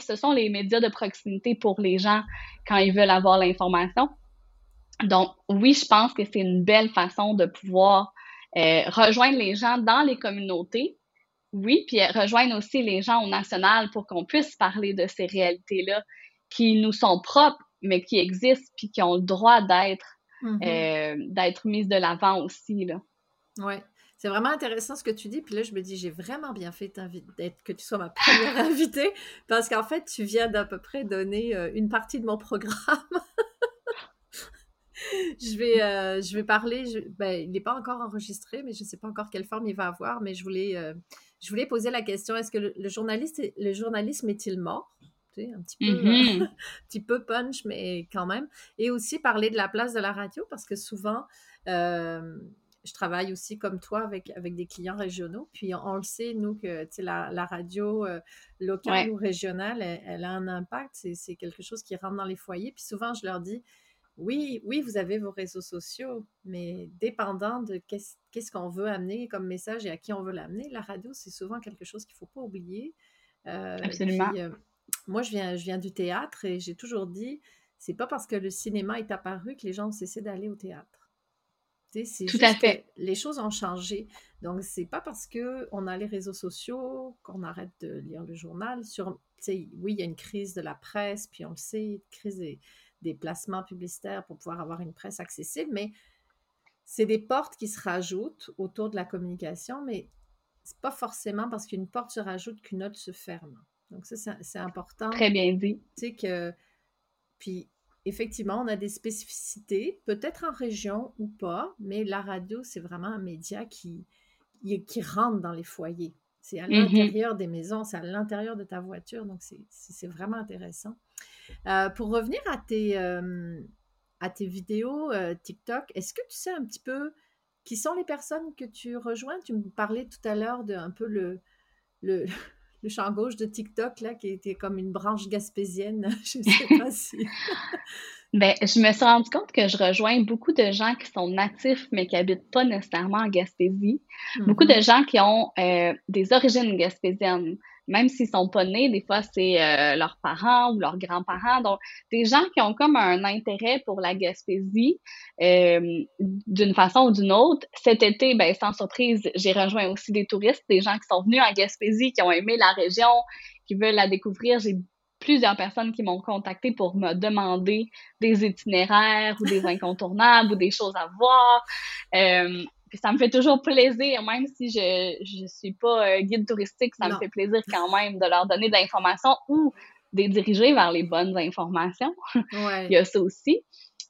ce 0.00 0.16
sont 0.16 0.32
les 0.32 0.48
médias 0.48 0.80
de 0.80 0.88
proximité 0.88 1.54
pour 1.54 1.80
les 1.80 1.98
gens 1.98 2.22
quand 2.66 2.76
ils 2.76 2.94
veulent 2.94 3.10
avoir 3.10 3.38
l'information. 3.38 4.08
Donc, 5.04 5.30
oui, 5.48 5.74
je 5.74 5.86
pense 5.86 6.12
que 6.12 6.24
c'est 6.24 6.40
une 6.40 6.64
belle 6.64 6.90
façon 6.90 7.34
de 7.34 7.46
pouvoir 7.46 8.12
euh, 8.56 8.82
rejoindre 8.88 9.38
les 9.38 9.54
gens 9.54 9.78
dans 9.78 10.02
les 10.02 10.18
communautés. 10.18 10.98
Oui, 11.52 11.84
puis 11.86 12.04
rejoindre 12.04 12.56
aussi 12.56 12.82
les 12.82 13.00
gens 13.02 13.22
au 13.24 13.28
national 13.28 13.90
pour 13.90 14.06
qu'on 14.06 14.24
puisse 14.24 14.56
parler 14.56 14.94
de 14.94 15.06
ces 15.06 15.26
réalités-là 15.26 16.02
qui 16.50 16.80
nous 16.80 16.92
sont 16.92 17.20
propres, 17.20 17.62
mais 17.82 18.02
qui 18.02 18.18
existent 18.18 18.72
puis 18.76 18.90
qui 18.90 19.02
ont 19.02 19.14
le 19.14 19.22
droit 19.22 19.62
d'être 19.62 20.06
mm-hmm. 20.42 21.46
euh, 21.46 21.60
mises 21.64 21.88
de 21.88 21.96
l'avant 21.96 22.42
aussi. 22.42 22.86
Oui. 23.58 23.74
C'est 24.18 24.28
vraiment 24.28 24.48
intéressant 24.48 24.96
ce 24.96 25.04
que 25.04 25.12
tu 25.12 25.28
dis. 25.28 25.42
Puis 25.42 25.54
là, 25.54 25.62
je 25.62 25.72
me 25.72 25.80
dis, 25.80 25.96
j'ai 25.96 26.10
vraiment 26.10 26.52
bien 26.52 26.72
fait 26.72 26.92
d'être 27.38 27.62
que 27.62 27.72
tu 27.72 27.84
sois 27.84 27.98
ma 27.98 28.08
première 28.08 28.56
invitée 28.66 29.12
parce 29.46 29.68
qu'en 29.68 29.84
fait, 29.84 30.04
tu 30.04 30.24
viens 30.24 30.48
d'à 30.48 30.64
peu 30.64 30.78
près 30.78 31.04
donner 31.04 31.54
euh, 31.54 31.70
une 31.72 31.88
partie 31.88 32.18
de 32.18 32.26
mon 32.26 32.36
programme. 32.36 32.74
je, 35.40 35.56
vais, 35.56 35.82
euh, 35.82 36.20
je 36.20 36.34
vais 36.36 36.44
parler. 36.44 36.84
ben, 37.18 37.42
il 37.42 37.50
n'est 37.50 37.60
pas 37.60 37.74
encore 37.74 38.00
enregistré, 38.00 38.62
mais 38.62 38.72
je 38.72 38.84
ne 38.84 38.88
sais 38.88 38.96
pas 38.96 39.08
encore 39.08 39.30
quelle 39.30 39.44
forme 39.44 39.66
il 39.66 39.74
va 39.74 39.88
avoir. 39.88 40.20
Mais 40.20 40.34
je 40.34 40.42
voulais, 40.42 40.76
euh, 40.76 40.94
je 41.40 41.50
voulais 41.50 41.66
poser 41.66 41.90
la 41.90 42.02
question 42.02 42.36
est-ce 42.36 42.50
que 42.50 42.72
le, 42.76 42.88
journaliste, 42.88 43.42
le 43.56 43.72
journalisme 43.72 44.28
est-il 44.28 44.58
mort? 44.58 44.94
Un 45.38 45.62
petit, 45.62 45.76
peu, 45.78 45.84
mm-hmm. 45.84 46.50
petit 46.88 47.00
peu 47.00 47.24
punch, 47.24 47.64
mais 47.64 48.08
quand 48.12 48.26
même. 48.26 48.48
Et 48.76 48.90
aussi 48.90 49.20
parler 49.20 49.50
de 49.50 49.56
la 49.56 49.68
place 49.68 49.92
de 49.94 50.00
la 50.00 50.10
radio, 50.10 50.44
parce 50.50 50.64
que 50.64 50.74
souvent, 50.74 51.26
euh, 51.68 52.36
je 52.82 52.92
travaille 52.92 53.30
aussi 53.30 53.56
comme 53.56 53.78
toi 53.78 54.00
avec, 54.00 54.30
avec 54.30 54.56
des 54.56 54.66
clients 54.66 54.96
régionaux. 54.96 55.48
Puis 55.52 55.72
on, 55.76 55.94
le 55.94 56.02
sait, 56.02 56.34
nous, 56.34 56.56
que 56.56 56.88
la, 57.00 57.30
la 57.30 57.46
radio 57.46 58.04
locale 58.58 59.10
ou 59.10 59.14
régionale, 59.14 59.80
elle, 59.80 60.02
elle, 60.06 60.24
a 60.24 60.30
un 60.30 60.48
impact. 60.48 61.06
C'est 61.14 61.36
quelque 61.36 61.62
chose 61.62 61.84
qui 61.84 61.94
rentre 61.94 62.16
dans 62.16 62.24
les 62.24 62.34
foyers. 62.34 62.72
Puis 62.72 62.82
souvent, 62.82 63.14
je 63.14 63.24
leur 63.24 63.38
dis, 63.38 63.62
oui, 64.18 64.60
oui, 64.64 64.80
vous 64.80 64.96
avez 64.96 65.18
vos 65.18 65.30
réseaux 65.30 65.60
sociaux, 65.60 66.26
mais 66.44 66.90
dépendant 67.00 67.62
de 67.62 67.80
qu'est-ce 67.86 68.50
qu'on 68.50 68.68
veut 68.68 68.88
amener 68.88 69.28
comme 69.28 69.46
message 69.46 69.86
et 69.86 69.90
à 69.90 69.96
qui 69.96 70.12
on 70.12 70.22
veut 70.22 70.32
l'amener, 70.32 70.68
la 70.70 70.80
radio, 70.80 71.12
c'est 71.12 71.30
souvent 71.30 71.60
quelque 71.60 71.84
chose 71.84 72.04
qu'il 72.04 72.14
ne 72.16 72.18
faut 72.18 72.26
pas 72.26 72.40
oublier. 72.40 72.94
Euh, 73.46 73.78
Absolument. 73.80 74.32
Euh, 74.34 74.50
moi, 75.06 75.22
je 75.22 75.30
viens, 75.30 75.56
je 75.56 75.64
viens 75.64 75.78
du 75.78 75.92
théâtre 75.92 76.44
et 76.44 76.58
j'ai 76.58 76.74
toujours 76.74 77.06
dit, 77.06 77.40
c'est 77.78 77.94
pas 77.94 78.08
parce 78.08 78.26
que 78.26 78.34
le 78.34 78.50
cinéma 78.50 78.98
est 78.98 79.12
apparu 79.12 79.56
que 79.56 79.66
les 79.66 79.72
gens 79.72 79.88
ont 79.88 79.92
cessé 79.92 80.20
d'aller 80.20 80.48
au 80.48 80.56
théâtre. 80.56 81.12
Tout 82.26 82.38
à 82.42 82.54
fait. 82.54 82.86
les 82.96 83.14
choses 83.14 83.38
ont 83.38 83.50
changé. 83.50 84.08
Donc, 84.42 84.62
c'est 84.62 84.84
pas 84.84 85.00
parce 85.00 85.26
qu'on 85.26 85.86
a 85.86 85.96
les 85.96 86.06
réseaux 86.06 86.34
sociaux 86.34 87.16
qu'on 87.22 87.42
arrête 87.42 87.70
de 87.80 87.98
lire 88.00 88.24
le 88.24 88.34
journal. 88.34 88.84
Sur, 88.84 89.20
oui, 89.46 89.92
il 89.92 89.98
y 89.98 90.02
a 90.02 90.04
une 90.04 90.16
crise 90.16 90.54
de 90.54 90.60
la 90.60 90.74
presse, 90.74 91.28
puis 91.28 91.46
on 91.46 91.50
le 91.50 91.56
sait, 91.56 92.02
crise 92.10 92.38
des, 92.38 92.58
des 93.02 93.14
placements 93.14 93.62
publicitaires 93.62 94.24
pour 94.26 94.36
pouvoir 94.36 94.60
avoir 94.60 94.80
une 94.80 94.92
presse 94.92 95.20
accessible, 95.20 95.70
mais 95.72 95.92
c'est 96.84 97.06
des 97.06 97.18
portes 97.18 97.56
qui 97.56 97.68
se 97.68 97.80
rajoutent 97.80 98.50
autour 98.58 98.90
de 98.90 98.96
la 98.96 99.04
communication, 99.04 99.84
mais 99.84 100.08
c'est 100.64 100.78
pas 100.80 100.90
forcément 100.90 101.48
parce 101.48 101.66
qu'une 101.66 101.86
porte 101.86 102.10
se 102.10 102.20
rajoute 102.20 102.60
qu'une 102.60 102.82
autre 102.82 102.96
se 102.96 103.12
ferme. 103.12 103.62
Donc 103.90 104.06
ça, 104.06 104.36
c'est 104.40 104.58
important. 104.58 105.10
Très 105.10 105.30
bien 105.30 105.52
dit. 105.52 105.80
Tu 105.96 106.06
sais 106.06 106.14
que, 106.14 106.52
puis 107.38 107.68
effectivement, 108.04 108.60
on 108.62 108.68
a 108.68 108.76
des 108.76 108.88
spécificités, 108.88 110.00
peut-être 110.06 110.44
en 110.44 110.52
région 110.52 111.12
ou 111.18 111.28
pas, 111.28 111.74
mais 111.78 112.04
la 112.04 112.20
radio, 112.20 112.62
c'est 112.62 112.80
vraiment 112.80 113.08
un 113.08 113.18
média 113.18 113.64
qui, 113.64 114.06
qui 114.86 115.02
rentre 115.02 115.40
dans 115.40 115.52
les 115.52 115.64
foyers. 115.64 116.14
C'est 116.40 116.60
à 116.60 116.66
mm-hmm. 116.66 116.70
l'intérieur 116.70 117.34
des 117.34 117.46
maisons, 117.46 117.84
c'est 117.84 117.96
à 117.96 118.02
l'intérieur 118.02 118.56
de 118.56 118.64
ta 118.64 118.80
voiture, 118.80 119.26
donc 119.26 119.42
c'est 119.68 120.06
vraiment 120.06 120.38
intéressant. 120.38 120.96
Euh, 121.66 121.88
pour 121.90 122.08
revenir 122.08 122.40
à 122.50 122.58
tes, 122.58 122.98
euh, 122.98 123.60
à 124.20 124.30
tes 124.30 124.46
vidéos 124.46 125.12
TikTok, 125.42 125.84
est-ce 125.94 126.14
que 126.14 126.22
tu 126.28 126.36
sais 126.36 126.50
un 126.50 126.64
petit 126.64 126.80
peu 126.80 127.12
qui 127.64 127.76
sont 127.76 127.94
les 127.94 128.04
personnes 128.04 128.54
que 128.56 128.64
tu 128.64 128.96
rejoins? 128.96 129.38
Tu 129.44 129.52
me 129.52 129.68
parlais 129.70 130.06
tout 130.06 130.26
à 130.26 130.34
l'heure 130.34 130.64
de 130.64 130.74
un 130.74 130.90
peu 130.90 131.06
le, 131.06 131.40
le, 132.02 132.26
le 132.82 132.88
champ 132.88 133.10
gauche 133.10 133.36
de 133.36 133.46
TikTok, 133.46 134.00
là, 134.00 134.14
qui 134.14 134.28
était 134.28 134.54
comme 134.54 134.78
une 134.78 134.92
branche 134.92 135.28
gaspésienne. 135.28 136.08
Je 136.24 136.38
ne 136.38 136.44
sais 136.44 136.66
pas 136.78 136.90
si. 136.90 137.16
ben, 138.32 138.54
je 138.60 138.80
me 138.80 138.92
suis 138.92 139.04
rendu 139.04 139.30
compte 139.30 139.52
que 139.52 139.68
je 139.68 139.76
rejoins 139.76 140.22
beaucoup 140.22 140.52
de 140.52 140.70
gens 140.70 140.94
qui 140.94 141.10
sont 141.10 141.28
natifs, 141.28 141.88
mais 141.92 142.06
qui 142.06 142.16
habitent 142.16 142.50
pas 142.50 142.64
nécessairement 142.64 143.18
en 143.18 143.28
Gaspésie. 143.28 144.02
Beaucoup 144.40 144.64
mm-hmm. 144.64 144.76
de 144.76 144.82
gens 144.82 145.04
qui 145.04 145.18
ont 145.18 145.50
euh, 145.58 145.94
des 146.08 146.32
origines 146.32 146.76
gaspésiennes 146.76 147.56
même 147.88 148.08
s'ils 148.08 148.28
sont 148.28 148.48
pas 148.48 148.64
nés, 148.64 148.88
des 148.90 149.02
fois 149.04 149.22
c'est 149.22 149.60
euh, 149.60 149.96
leurs 149.96 150.18
parents 150.22 150.72
ou 150.72 150.78
leurs 150.78 150.98
grands-parents. 150.98 151.62
Donc, 151.62 151.80
des 152.12 152.24
gens 152.24 152.44
qui 152.54 152.60
ont 152.60 152.74
comme 152.74 152.96
un 152.96 153.24
intérêt 153.24 153.82
pour 153.84 154.00
la 154.00 154.14
Gaspésie 154.14 155.00
euh, 155.42 156.04
d'une 156.46 156.74
façon 156.74 157.06
ou 157.06 157.10
d'une 157.10 157.32
autre. 157.32 157.66
Cet 157.74 158.02
été, 158.02 158.34
ben 158.34 158.54
sans 158.54 158.72
surprise, 158.72 159.28
j'ai 159.34 159.52
rejoint 159.52 159.88
aussi 159.88 160.12
des 160.12 160.26
touristes, 160.26 160.64
des 160.68 160.80
gens 160.80 160.94
qui 160.94 161.06
sont 161.10 161.22
venus 161.22 161.40
en 161.42 161.52
Gaspésie, 161.52 162.12
qui 162.12 162.22
ont 162.22 162.30
aimé 162.30 162.56
la 162.56 162.72
région, 162.72 163.10
qui 163.66 163.74
veulent 163.74 163.94
la 163.94 164.06
découvrir. 164.06 164.60
J'ai 164.60 164.76
plusieurs 165.20 165.56
personnes 165.56 165.92
qui 165.92 166.02
m'ont 166.02 166.20
contacté 166.20 166.72
pour 166.72 166.96
me 166.96 167.14
demander 167.14 167.86
des 168.20 168.44
itinéraires 168.44 169.36
ou 169.40 169.44
des 169.46 169.64
incontournables 169.66 170.52
ou 170.52 170.56
des 170.56 170.70
choses 170.70 170.94
à 170.96 171.08
voir. 171.18 171.64
Euh, 172.14 172.64
puis 172.88 172.98
ça 172.98 173.12
me 173.12 173.18
fait 173.18 173.30
toujours 173.30 173.62
plaisir, 173.62 174.22
même 174.22 174.46
si 174.46 174.70
je 174.70 175.16
je 175.24 175.46
suis 175.46 175.72
pas 175.72 176.08
euh, 176.08 176.20
guide 176.20 176.46
touristique, 176.46 176.94
ça 176.94 177.08
me 177.08 177.18
fait 177.18 177.28
plaisir 177.28 177.60
quand 177.70 177.90
même 177.94 178.18
de 178.18 178.26
leur 178.28 178.46
donner 178.46 178.68
de 178.68 178.72
l'information 178.72 179.36
ou 179.48 179.72
de 180.12 180.22
les 180.22 180.28
diriger 180.28 180.72
vers 180.72 180.90
les 180.90 181.02
bonnes 181.02 181.36
informations. 181.36 182.14
Il 182.52 182.88
y 182.90 182.96
a 182.96 183.04
ça 183.04 183.20
aussi. 183.20 183.60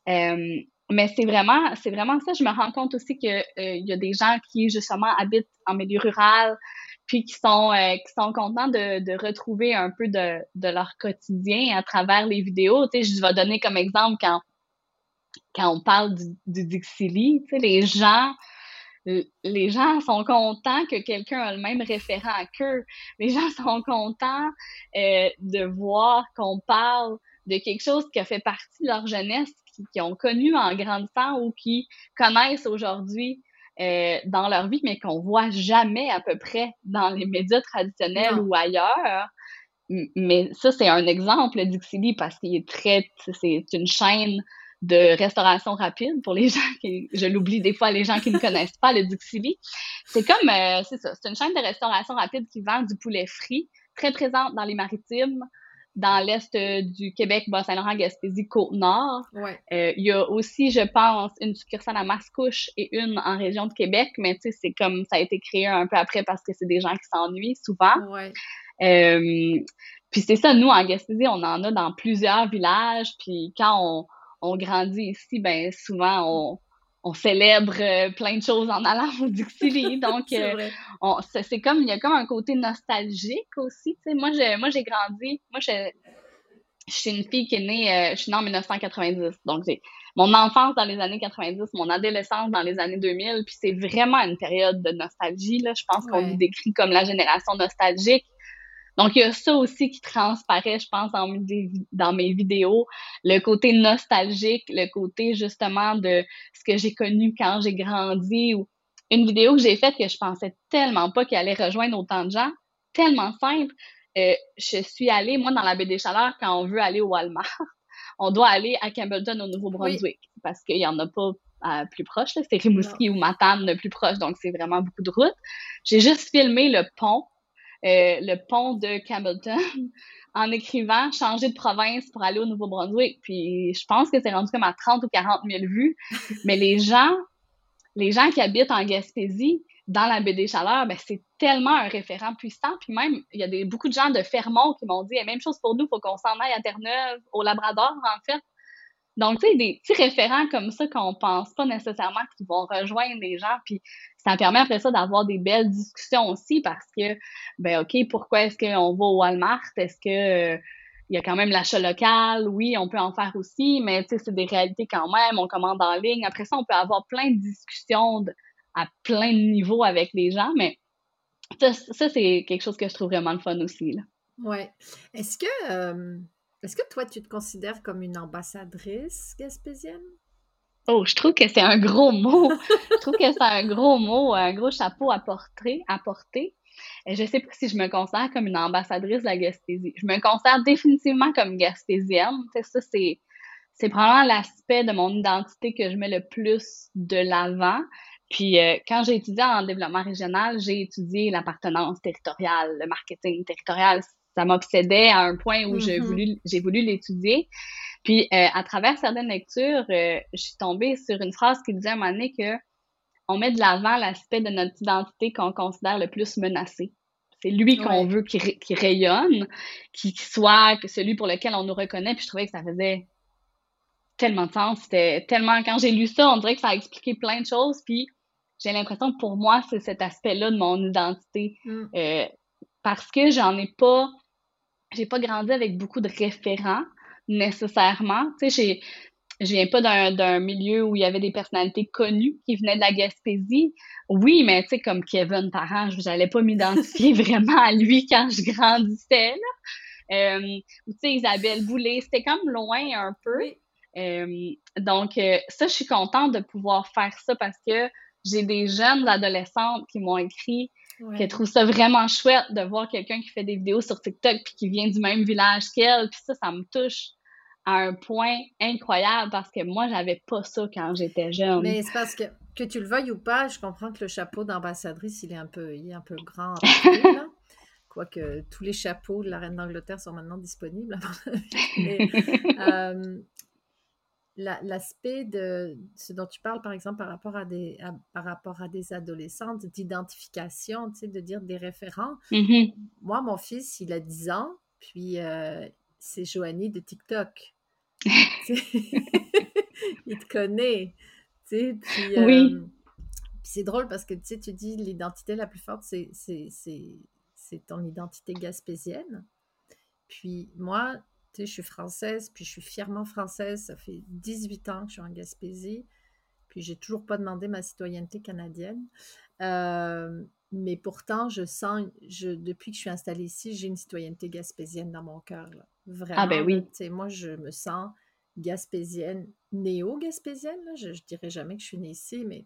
Euh, 0.08 0.60
mais 0.90 1.08
c'est 1.14 1.26
vraiment, 1.26 1.74
c'est 1.74 1.90
vraiment 1.90 2.18
ça. 2.20 2.32
Je 2.32 2.42
me 2.42 2.50
rends 2.50 2.72
compte 2.72 2.94
aussi 2.94 3.18
que 3.18 3.26
euh, 3.26 3.76
y 3.76 3.92
a 3.92 3.96
des 3.96 4.12
gens 4.14 4.38
qui 4.50 4.70
justement 4.70 5.14
habitent 5.18 5.48
en 5.66 5.74
milieu 5.74 5.98
rural, 5.98 6.56
puis 7.06 7.24
qui 7.24 7.34
sont 7.34 7.72
qui 7.74 8.12
sont 8.14 8.32
contents 8.32 8.68
de, 8.68 9.00
de 9.00 9.26
retrouver 9.26 9.74
un 9.74 9.90
peu 9.90 10.08
de, 10.08 10.38
de 10.54 10.68
leur 10.68 10.92
quotidien 10.98 11.76
à 11.76 11.82
travers 11.82 12.26
les 12.26 12.40
vidéos. 12.40 12.86
Tu 12.88 13.02
sais, 13.02 13.14
je 13.16 13.20
vais 13.20 13.34
donner 13.34 13.60
comme 13.60 13.76
exemple 13.76 14.16
quand 14.20 14.40
quand 15.54 15.74
on 15.74 15.80
parle 15.80 16.14
du, 16.14 16.24
du 16.46 16.64
Dixili, 16.64 17.42
tu 17.48 17.50
sais, 17.50 17.58
les 17.58 17.82
gens 17.82 18.32
les 19.44 19.70
gens 19.70 20.00
sont 20.00 20.24
contents 20.24 20.84
que 20.86 21.00
quelqu'un 21.00 21.40
a 21.40 21.52
le 21.54 21.60
même 21.60 21.82
référent 21.82 22.44
qu'eux. 22.56 22.84
Les 23.18 23.30
gens 23.30 23.48
sont 23.56 23.82
contents 23.82 24.48
euh, 24.96 25.28
de 25.38 25.64
voir 25.64 26.24
qu'on 26.36 26.60
parle 26.66 27.16
de 27.46 27.58
quelque 27.58 27.82
chose 27.82 28.06
qui 28.12 28.18
a 28.18 28.24
fait 28.24 28.40
partie 28.40 28.82
de 28.82 28.88
leur 28.88 29.06
jeunesse, 29.06 29.52
qui, 29.92 30.00
ont 30.00 30.14
connu 30.14 30.54
en 30.54 30.74
grandissant 30.74 31.40
ou 31.40 31.52
qui 31.52 31.88
connaissent 32.16 32.66
aujourd'hui 32.66 33.42
euh, 33.80 34.18
dans 34.26 34.48
leur 34.48 34.68
vie, 34.68 34.80
mais 34.82 34.98
qu'on 34.98 35.20
voit 35.20 35.50
jamais 35.50 36.10
à 36.10 36.20
peu 36.20 36.36
près 36.36 36.72
dans 36.84 37.10
les 37.10 37.26
médias 37.26 37.62
traditionnels 37.62 38.38
ou 38.40 38.54
ailleurs. 38.54 39.28
Mais 39.88 40.50
ça, 40.52 40.70
c'est 40.70 40.88
un 40.88 41.06
exemple 41.06 41.64
d'Ixili 41.64 42.14
parce 42.14 42.38
qu'il 42.40 42.54
est 42.54 42.68
très, 42.68 43.08
c'est 43.32 43.64
une 43.72 43.86
chaîne 43.86 44.42
de 44.82 45.16
restauration 45.18 45.74
rapide 45.74 46.22
pour 46.22 46.34
les 46.34 46.48
gens 46.48 46.60
qui, 46.80 47.08
je 47.12 47.26
l'oublie 47.26 47.60
des 47.60 47.74
fois, 47.74 47.90
les 47.90 48.04
gens 48.04 48.20
qui 48.20 48.30
ne 48.30 48.38
connaissent 48.38 48.76
pas 48.80 48.92
le 48.92 49.04
Dixili. 49.04 49.58
C'est 50.06 50.26
comme, 50.26 50.48
euh, 50.48 50.82
c'est 50.88 50.98
ça, 50.98 51.12
c'est 51.14 51.28
une 51.28 51.36
chaîne 51.36 51.54
de 51.54 51.60
restauration 51.60 52.14
rapide 52.14 52.46
qui 52.48 52.62
vend 52.62 52.82
du 52.82 52.96
poulet 52.96 53.26
frit, 53.26 53.68
très 53.96 54.12
présente 54.12 54.54
dans 54.54 54.64
les 54.64 54.74
maritimes, 54.74 55.44
dans 55.98 56.24
l'est 56.24 56.54
euh, 56.54 56.80
du 56.82 57.12
Québec, 57.12 57.44
Bas-Saint-Laurent, 57.48 57.96
Gaspésie, 57.96 58.46
Côte-Nord. 58.46 59.26
Ouais. 59.32 59.58
Euh, 59.72 59.92
il 59.96 60.04
y 60.04 60.12
a 60.12 60.28
aussi, 60.30 60.70
je 60.70 60.86
pense, 60.86 61.32
une 61.40 61.56
succursale 61.56 61.96
à 61.96 62.04
Mascouche 62.04 62.70
et 62.76 62.96
une 62.96 63.18
en 63.18 63.36
région 63.36 63.66
de 63.66 63.72
Québec, 63.72 64.10
mais 64.16 64.34
tu 64.34 64.42
sais, 64.42 64.52
c'est 64.52 64.72
comme 64.72 65.04
ça 65.10 65.16
a 65.16 65.18
été 65.18 65.40
créé 65.40 65.66
un 65.66 65.88
peu 65.88 65.96
après 65.96 66.22
parce 66.22 66.42
que 66.42 66.52
c'est 66.56 66.66
des 66.66 66.80
gens 66.80 66.92
qui 66.92 67.08
s'ennuient 67.12 67.58
souvent. 67.62 67.96
Ouais. 68.10 68.32
Euh, 68.80 69.60
puis 70.10 70.20
c'est 70.20 70.36
ça, 70.36 70.54
nous, 70.54 70.68
en 70.68 70.84
Gaspésie, 70.84 71.26
on 71.26 71.42
en 71.42 71.64
a 71.64 71.72
dans 71.72 71.92
plusieurs 71.92 72.48
villages, 72.48 73.10
puis 73.18 73.52
quand 73.56 73.76
on 73.82 74.06
on 74.40 74.56
grandit 74.56 75.10
ici, 75.10 75.40
ben 75.40 75.70
souvent 75.72 76.24
on, 76.26 76.58
on 77.04 77.14
célèbre 77.14 77.74
euh, 77.80 78.10
plein 78.10 78.36
de 78.36 78.42
choses 78.42 78.68
en 78.68 78.84
allant 78.84 79.10
au 79.22 79.28
Dixili. 79.28 80.00
Donc, 80.00 80.32
euh, 80.32 80.68
c'est 81.30 81.60
comme, 81.60 81.82
il 81.82 81.88
y 81.88 81.92
a 81.92 81.98
comme 81.98 82.12
un 82.12 82.26
côté 82.26 82.54
nostalgique 82.54 83.56
aussi. 83.56 83.96
Tu 83.96 84.10
sais, 84.10 84.14
moi, 84.14 84.30
j'ai, 84.32 84.56
moi, 84.56 84.70
j'ai 84.70 84.84
grandi, 84.84 85.40
moi, 85.50 85.60
je, 85.60 85.90
je 86.88 86.94
suis 86.94 87.10
une 87.10 87.24
fille 87.24 87.46
qui 87.46 87.56
est 87.56 87.66
née, 87.66 87.92
euh, 87.92 88.10
je 88.16 88.22
suis 88.22 88.32
née 88.32 88.38
en 88.38 88.42
1990. 88.42 89.36
Donc, 89.44 89.64
j'ai 89.66 89.80
mon 90.16 90.34
enfance 90.34 90.74
dans 90.74 90.84
les 90.84 90.98
années 90.98 91.20
90, 91.20 91.70
mon 91.74 91.88
adolescence 91.88 92.50
dans 92.50 92.62
les 92.62 92.78
années 92.80 92.98
2000, 92.98 93.44
puis 93.46 93.54
c'est 93.58 93.72
vraiment 93.72 94.18
une 94.18 94.36
période 94.36 94.82
de 94.82 94.90
nostalgie. 94.90 95.58
Là. 95.58 95.72
Je 95.76 95.84
pense 95.86 96.06
qu'on 96.06 96.22
nous 96.22 96.36
décrit 96.36 96.72
comme 96.72 96.90
la 96.90 97.04
génération 97.04 97.54
nostalgique. 97.54 98.24
Donc, 98.98 99.14
il 99.14 99.20
y 99.20 99.22
a 99.22 99.32
ça 99.32 99.54
aussi 99.54 99.90
qui 99.90 100.00
transparaît, 100.00 100.80
je 100.80 100.88
pense, 100.90 101.12
dans, 101.12 101.32
dans 101.92 102.12
mes 102.12 102.32
vidéos, 102.32 102.86
le 103.22 103.38
côté 103.38 103.72
nostalgique, 103.72 104.64
le 104.68 104.90
côté 104.92 105.34
justement 105.34 105.94
de 105.94 106.24
ce 106.52 106.64
que 106.66 106.76
j'ai 106.76 106.94
connu 106.94 107.32
quand 107.38 107.60
j'ai 107.62 107.74
grandi 107.74 108.54
ou 108.54 108.68
une 109.10 109.26
vidéo 109.26 109.54
que 109.54 109.62
j'ai 109.62 109.76
faite 109.76 109.94
que 109.96 110.08
je 110.08 110.16
pensais 110.18 110.54
tellement 110.68 111.10
pas 111.10 111.24
qu'elle 111.24 111.48
allait 111.48 111.54
rejoindre 111.54 111.96
autant 111.96 112.24
de 112.24 112.30
gens, 112.30 112.50
tellement 112.92 113.32
simple. 113.40 113.72
Euh, 114.18 114.34
je 114.56 114.82
suis 114.82 115.08
allée, 115.08 115.38
moi, 115.38 115.52
dans 115.52 115.62
la 115.62 115.76
baie 115.76 115.86
des 115.86 115.98
Chaleurs, 115.98 116.34
quand 116.40 116.60
on 116.60 116.66
veut 116.66 116.80
aller 116.80 117.00
au 117.00 117.08
Walmart, 117.08 117.46
on 118.18 118.32
doit 118.32 118.48
aller 118.48 118.76
à 118.80 118.90
Campbellton, 118.90 119.38
au 119.40 119.46
Nouveau-Brunswick, 119.46 120.18
parce 120.42 120.62
qu'il 120.64 120.78
y 120.78 120.86
en 120.86 120.98
a 120.98 121.06
pas 121.06 121.30
à 121.60 121.86
plus 121.86 122.04
proche, 122.04 122.30
c'est 122.34 122.62
Rimouski 122.62 123.10
ou 123.10 123.14
Matane 123.14 123.66
le 123.66 123.76
plus 123.76 123.90
proche, 123.90 124.18
donc 124.18 124.36
c'est 124.40 124.50
vraiment 124.50 124.80
beaucoup 124.80 125.02
de 125.02 125.10
route. 125.10 125.34
J'ai 125.84 126.00
juste 126.00 126.30
filmé 126.30 126.68
le 126.68 126.82
pont 126.96 127.22
euh, 127.22 127.37
le 127.82 128.36
pont 128.48 128.74
de 128.74 128.98
Campbellton 129.06 129.58
en 130.34 130.50
écrivant 130.50 131.10
changer 131.12 131.48
de 131.48 131.54
province 131.54 132.10
pour 132.10 132.22
aller 132.22 132.38
au 132.38 132.46
Nouveau-Brunswick. 132.46 133.20
Puis 133.22 133.74
je 133.74 133.84
pense 133.86 134.10
que 134.10 134.20
c'est 134.22 134.32
rendu 134.32 134.50
comme 134.50 134.62
à 134.62 134.74
30 134.74 135.04
ou 135.04 135.08
40 135.08 135.40
000 135.48 135.64
vues. 135.64 135.96
Mais 136.44 136.56
les 136.56 136.78
gens, 136.78 137.14
les 137.96 138.12
gens 138.12 138.30
qui 138.30 138.40
habitent 138.40 138.70
en 138.70 138.84
Gaspésie, 138.84 139.62
dans 139.88 140.06
la 140.06 140.20
baie 140.20 140.34
des 140.34 140.46
Chaleurs, 140.46 140.86
ben, 140.86 140.98
c'est 141.04 141.22
tellement 141.38 141.74
un 141.74 141.88
référent 141.88 142.34
puissant. 142.34 142.76
Puis 142.80 142.92
même, 142.92 143.22
il 143.32 143.40
y 143.40 143.42
a 143.42 143.48
des, 143.48 143.64
beaucoup 143.64 143.88
de 143.88 143.94
gens 143.94 144.10
de 144.10 144.22
Fermont 144.22 144.74
qui 144.74 144.84
m'ont 144.84 145.02
dit, 145.02 145.14
la 145.14 145.24
même 145.24 145.40
chose 145.40 145.58
pour 145.60 145.74
nous, 145.74 145.86
il 145.86 145.88
faut 145.88 145.98
qu'on 145.98 146.18
s'en 146.18 146.38
aille 146.38 146.52
à 146.52 146.60
Terre-Neuve, 146.60 147.20
au 147.32 147.42
Labrador, 147.42 147.94
en 148.04 148.20
fait. 148.30 148.42
Donc, 149.18 149.40
tu 149.40 149.48
sais, 149.48 149.56
des 149.56 149.80
petits 149.82 150.00
référents 150.00 150.46
comme 150.48 150.70
ça 150.70 150.86
qu'on 150.86 151.12
pense 151.12 151.52
pas 151.54 151.66
nécessairement 151.66 152.20
qu'ils 152.36 152.46
vont 152.46 152.66
rejoindre 152.70 153.20
les 153.20 153.36
gens. 153.36 153.58
Puis 153.64 153.82
ça 154.16 154.36
permet 154.36 154.60
après 154.60 154.78
ça 154.78 154.92
d'avoir 154.92 155.26
des 155.26 155.38
belles 155.38 155.68
discussions 155.68 156.28
aussi 156.28 156.60
parce 156.60 156.86
que, 156.96 157.18
ben 157.58 157.80
OK, 157.80 157.96
pourquoi 158.08 158.44
est-ce 158.44 158.56
qu'on 158.56 158.94
va 158.94 159.04
au 159.04 159.16
Walmart? 159.18 159.64
Est-ce 159.76 159.96
que 159.96 160.54
euh, 160.54 160.58
y 161.10 161.16
a 161.16 161.20
quand 161.20 161.34
même 161.34 161.48
l'achat 161.50 161.80
local? 161.80 162.46
Oui, 162.46 162.76
on 162.78 162.88
peut 162.88 162.98
en 162.98 163.12
faire 163.12 163.32
aussi, 163.34 163.80
mais 163.82 164.04
tu 164.04 164.10
sais, 164.10 164.18
c'est 164.24 164.34
des 164.34 164.46
réalités 164.46 164.86
quand 164.86 165.10
même. 165.10 165.36
On 165.36 165.48
commande 165.48 165.82
en 165.82 165.96
ligne. 165.96 166.24
Après 166.24 166.44
ça, 166.44 166.56
on 166.56 166.64
peut 166.64 166.76
avoir 166.76 167.04
plein 167.08 167.32
de 167.32 167.40
discussions 167.40 168.24
à 168.76 168.86
plein 169.02 169.32
de 169.32 169.38
niveaux 169.38 169.82
avec 169.82 170.10
les 170.14 170.30
gens, 170.30 170.52
mais 170.56 170.78
ça, 171.58 171.72
c'est 172.08 172.44
quelque 172.46 172.62
chose 172.62 172.76
que 172.76 172.88
je 172.88 172.94
trouve 172.94 173.08
vraiment 173.08 173.32
le 173.32 173.40
fun 173.40 173.58
aussi. 173.62 173.96
Ouais. 174.44 174.70
Est-ce 175.12 175.38
que, 175.38 176.20
est-ce 176.62 176.76
que 176.76 176.88
toi, 176.90 177.04
tu 177.04 177.22
te 177.22 177.28
considères 177.28 177.82
comme 177.82 178.02
une 178.02 178.18
ambassadrice 178.18 179.34
gaspésienne? 179.38 180.02
Oh, 180.88 181.04
je 181.04 181.14
trouve 181.14 181.34
que 181.34 181.46
c'est 181.46 181.60
un 181.60 181.78
gros 181.78 182.12
mot. 182.12 182.50
je 182.90 182.96
trouve 183.00 183.14
que 183.14 183.30
c'est 183.30 183.40
un 183.40 183.66
gros 183.66 183.98
mot, 183.98 184.34
un 184.34 184.54
gros 184.54 184.70
chapeau 184.70 185.10
à 185.10 185.20
porter. 185.20 185.82
À 185.86 185.98
porter. 185.98 186.54
Je 187.06 187.24
sais 187.26 187.40
pas 187.40 187.52
si 187.52 187.68
je 187.68 187.76
me 187.76 187.88
considère 187.88 188.30
comme 188.32 188.46
une 188.46 188.56
ambassadrice 188.56 189.20
de 189.20 189.26
la 189.26 189.36
Gaspésie. 189.36 189.92
Je 189.96 190.06
me 190.06 190.20
considère 190.20 190.62
définitivement 190.64 191.32
comme 191.32 191.56
gaspésienne. 191.56 192.38
ça, 192.62 192.80
c'est, 192.80 193.20
c'est 193.74 193.88
probablement 193.88 194.24
l'aspect 194.24 194.84
de 194.84 194.92
mon 194.92 195.10
identité 195.10 195.74
que 195.74 195.90
je 195.90 195.96
mets 195.96 196.08
le 196.08 196.26
plus 196.28 196.88
de 196.94 197.16
l'avant. 197.16 197.80
Puis 198.30 198.58
euh, 198.58 198.76
quand 198.86 199.04
j'ai 199.04 199.16
étudié 199.16 199.42
en 199.42 199.64
développement 199.64 200.02
régional, 200.02 200.60
j'ai 200.60 200.82
étudié 200.82 201.30
l'appartenance 201.30 202.00
territoriale, 202.02 202.76
le 202.80 202.86
marketing 202.86 203.44
territorial. 203.44 204.00
Ça 204.38 204.44
m'obsédait 204.44 205.08
à 205.08 205.18
un 205.18 205.36
point 205.36 205.64
où 205.64 205.80
j'ai 205.80 205.98
mm-hmm. 205.98 206.04
voulu, 206.04 206.40
j'ai 206.44 206.60
voulu 206.60 206.80
l'étudier. 206.80 207.48
Puis, 208.04 208.28
euh, 208.32 208.46
à 208.54 208.62
travers 208.62 208.96
certaines 208.96 209.26
lectures, 209.26 209.84
euh, 209.90 210.20
je 210.32 210.40
suis 210.40 210.56
tombée 210.60 210.94
sur 210.94 211.20
une 211.20 211.32
phrase 211.32 211.58
qui 211.66 211.74
disait 211.74 211.88
à 211.88 211.92
un 211.94 211.96
moment 211.96 212.12
donné 212.12 212.32
que 212.38 212.56
on 213.26 213.36
met 213.36 213.50
de 213.50 213.58
l'avant 213.58 213.96
l'aspect 213.96 214.40
de 214.40 214.50
notre 214.50 214.80
identité 214.80 215.32
qu'on 215.32 215.52
considère 215.52 215.98
le 215.98 216.06
plus 216.06 216.36
menacé. 216.36 216.92
C'est 217.42 217.50
lui 217.50 217.78
qu'on 217.78 218.06
veut 218.06 218.22
qui, 218.22 218.38
qui 218.38 218.74
rayonne, 218.76 219.48
qui, 219.92 220.14
soit 220.16 220.78
celui 220.86 221.16
pour 221.16 221.26
lequel 221.26 221.56
on 221.56 221.64
nous 221.64 221.74
reconnaît. 221.74 222.14
Puis 222.14 222.22
je 222.22 222.28
trouvais 222.28 222.46
que 222.46 222.52
ça 222.52 222.62
faisait 222.62 223.08
tellement 224.18 224.46
de 224.46 224.52
sens. 224.52 224.82
C'était 224.82 225.26
tellement, 225.26 225.64
quand 225.64 225.78
j'ai 225.78 225.90
lu 225.90 226.06
ça, 226.06 226.30
on 226.30 226.36
dirait 226.36 226.54
que 226.54 226.60
ça 226.60 226.68
a 226.68 226.74
expliqué 226.76 227.16
plein 227.16 227.40
de 227.40 227.46
choses. 227.46 227.82
Puis 227.84 228.06
j'ai 228.62 228.72
l'impression 228.72 229.12
que 229.12 229.18
pour 229.18 229.36
moi, 229.36 229.62
c'est 229.68 229.80
cet 229.80 230.00
aspect-là 230.00 230.52
de 230.52 230.56
mon 230.56 230.88
identité. 230.88 231.58
Mm. 231.64 231.84
Euh, 231.94 232.26
parce 232.82 233.10
que 233.10 233.30
j'en 233.30 233.56
ai 233.58 233.72
pas, 233.76 234.10
j'ai 234.94 235.06
pas 235.06 235.18
grandi 235.18 235.52
avec 235.52 235.76
beaucoup 235.76 236.00
de 236.00 236.08
référents 236.08 236.84
nécessairement. 237.28 238.32
Tu 238.40 238.50
sais, 238.50 238.80
je 239.40 239.52
viens 239.52 239.66
pas 239.66 239.80
d'un 240.10 240.40
milieu 240.40 240.82
où 240.82 240.96
il 240.96 241.00
y 241.00 241.04
avait 241.04 241.20
des 241.20 241.30
personnalités 241.30 241.86
connues 241.86 242.36
qui 242.44 242.56
venaient 242.56 242.74
de 242.74 242.80
la 242.80 242.92
Gaspésie. 242.92 243.74
Oui, 244.08 244.42
mais 244.44 244.62
tu 244.62 244.70
sais, 244.70 244.80
comme 244.80 245.04
Kevin 245.04 245.50
Parent, 245.50 245.90
je 245.90 246.02
n'allais 246.02 246.26
pas 246.26 246.42
m'identifier 246.42 247.12
vraiment 247.22 247.58
à 247.58 247.72
lui 247.72 248.06
quand 248.06 248.28
je 248.30 248.50
grandissais. 248.50 249.30
Là. 249.30 250.16
Euh, 250.38 250.60
tu 250.86 250.92
sais, 251.00 251.14
Isabelle 251.14 251.66
Boulay, 251.66 252.00
c'était 252.00 252.24
comme 252.24 252.48
loin 252.48 252.80
un 252.94 253.14
peu. 253.22 253.40
Euh, 253.96 254.50
donc, 254.78 255.18
euh, 255.18 255.38
ça, 255.48 255.66
je 255.66 255.72
suis 255.72 255.86
contente 255.86 256.32
de 256.32 256.40
pouvoir 256.40 256.88
faire 256.88 257.12
ça 257.24 257.36
parce 257.36 257.56
que 257.66 257.88
j'ai 258.24 258.42
des 258.42 258.66
jeunes 258.66 259.06
adolescentes 259.06 259.86
qui 259.90 260.00
m'ont 260.00 260.18
écrit 260.18 260.70
qui 261.16 261.28
trouvent 261.28 261.48
ça 261.48 261.64
vraiment 261.64 262.08
chouette 262.08 262.44
de 262.50 262.62
voir 262.62 262.88
quelqu'un 262.88 263.20
qui 263.20 263.28
fait 263.28 263.44
des 263.44 263.56
vidéos 263.56 263.80
sur 263.80 264.00
TikTok 264.00 264.36
puis 264.44 264.54
qui 264.56 264.68
vient 264.68 264.88
du 264.88 265.00
même 265.00 265.24
village 265.24 265.64
qu'elle. 265.74 266.08
Puis 266.10 266.20
ça, 266.24 266.34
ça 266.34 266.50
me 266.50 266.62
touche 266.64 267.10
à 267.64 267.76
un 267.76 267.94
point 267.94 268.38
incroyable 268.60 269.30
parce 269.30 269.50
que 269.50 269.62
moi, 269.64 269.88
j'avais 269.88 270.22
pas 270.26 270.42
ça 270.42 270.68
quand 270.72 270.94
j'étais 270.94 271.32
jeune. 271.32 271.60
Mais 271.62 271.82
c'est 271.82 271.92
parce 271.92 272.14
que, 272.14 272.24
que 272.56 272.64
tu 272.64 272.80
le 272.80 272.86
veuilles 272.86 273.10
ou 273.10 273.18
pas, 273.18 273.48
je 273.48 273.58
comprends 273.58 273.92
que 273.92 274.00
le 274.00 274.08
chapeau 274.08 274.44
d'ambassadrice, 274.44 275.22
il 275.22 275.32
est 275.32 275.36
un 275.36 275.46
peu, 275.46 275.74
il 275.74 275.90
est 275.90 275.94
un 275.94 276.00
peu 276.00 276.16
grand. 276.24 276.54
Quoique 277.88 278.42
tous 278.50 278.64
les 278.64 278.72
chapeaux 278.72 279.22
de 279.22 279.28
la 279.28 279.38
reine 279.38 279.56
d'Angleterre 279.56 280.00
sont 280.00 280.12
maintenant 280.12 280.38
disponibles. 280.38 280.98
euh, 282.58 283.18
l'aspect 284.38 285.24
de 285.24 285.76
ce 285.96 286.12
dont 286.12 286.26
tu 286.26 286.40
parles, 286.40 286.62
par 286.62 286.72
exemple, 286.72 286.98
par 286.98 287.08
rapport 287.08 287.36
à 287.36 287.44
des, 287.44 287.78
par 288.12 288.24
rapport 288.24 288.62
à 288.62 288.68
des 288.68 288.92
adolescentes, 288.92 289.66
d'identification, 289.66 290.90
tu 290.90 291.00
sais, 291.00 291.08
de 291.08 291.20
dire 291.20 291.40
des 291.40 291.56
référents. 291.56 292.14
Mm-hmm. 292.30 292.74
Moi, 293.02 293.20
mon 293.20 293.36
fils, 293.36 293.80
il 293.80 293.92
a 293.92 294.00
10 294.00 294.30
ans, 294.30 294.50
puis 294.80 295.18
euh, 295.18 295.68
c'est 295.98 296.24
Joanie 296.24 296.70
de 296.70 296.80
TikTok. 296.80 297.54
il 300.06 300.18
te 300.18 300.28
connaît. 300.28 300.94
Tu 301.48 301.56
sais, 301.56 301.76
puis, 301.80 302.18
oui. 302.18 302.54
Euh, 302.54 302.66
c'est 303.42 303.64
drôle 303.64 303.88
parce 303.88 304.04
que 304.04 304.14
tu 304.14 304.20
sais, 304.24 304.38
tu 304.38 304.52
dis 304.52 304.76
l'identité 304.76 305.34
la 305.34 305.46
plus 305.46 305.58
forte, 305.58 305.82
c'est 305.82 307.66
ton 307.66 307.82
identité 307.82 308.34
gaspésienne. 308.34 309.24
Puis 310.06 310.50
moi, 310.56 310.96
je 311.46 311.52
suis 311.52 311.62
française, 311.62 312.30
puis 312.34 312.44
je 312.44 312.50
suis 312.50 312.62
fièrement 312.62 313.04
française. 313.04 313.64
Ça 313.64 313.76
fait 313.76 314.02
18 314.08 314.68
ans 314.68 314.82
que 314.82 314.88
je 314.88 314.92
suis 314.94 315.02
en 315.02 315.10
Gaspésie, 315.10 315.86
puis 316.48 316.62
j'ai 316.62 316.76
toujours 316.76 317.04
pas 317.04 317.18
demandé 317.18 317.48
ma 317.48 317.62
citoyenneté 317.62 318.20
canadienne. 318.20 318.86
Euh, 319.42 320.24
mais 320.50 320.76
pourtant, 320.76 321.28
je 321.28 321.44
sens, 321.44 321.86
je, 322.06 322.30
depuis 322.30 322.70
que 322.70 322.76
je 322.76 322.80
suis 322.80 322.90
installée 322.90 323.24
ici, 323.24 323.54
j'ai 323.54 323.66
une 323.66 323.76
citoyenneté 323.76 324.30
gaspésienne 324.30 324.90
dans 324.90 325.02
mon 325.02 325.20
cœur. 325.20 325.50
Vraiment. 325.86 326.20
Ah 326.22 326.26
ben 326.26 326.44
oui. 326.44 326.64
moi, 326.90 327.08
je 327.08 327.30
me 327.30 327.50
sens 327.50 327.90
gaspésienne, 328.36 329.26
néo-gaspésienne. 329.52 330.60
Je, 330.76 330.92
je 330.92 331.04
dirais 331.04 331.30
jamais 331.30 331.56
que 331.56 331.62
je 331.62 331.66
suis 331.66 331.78
née 331.78 331.90
ici, 331.90 332.24
mais 332.24 332.44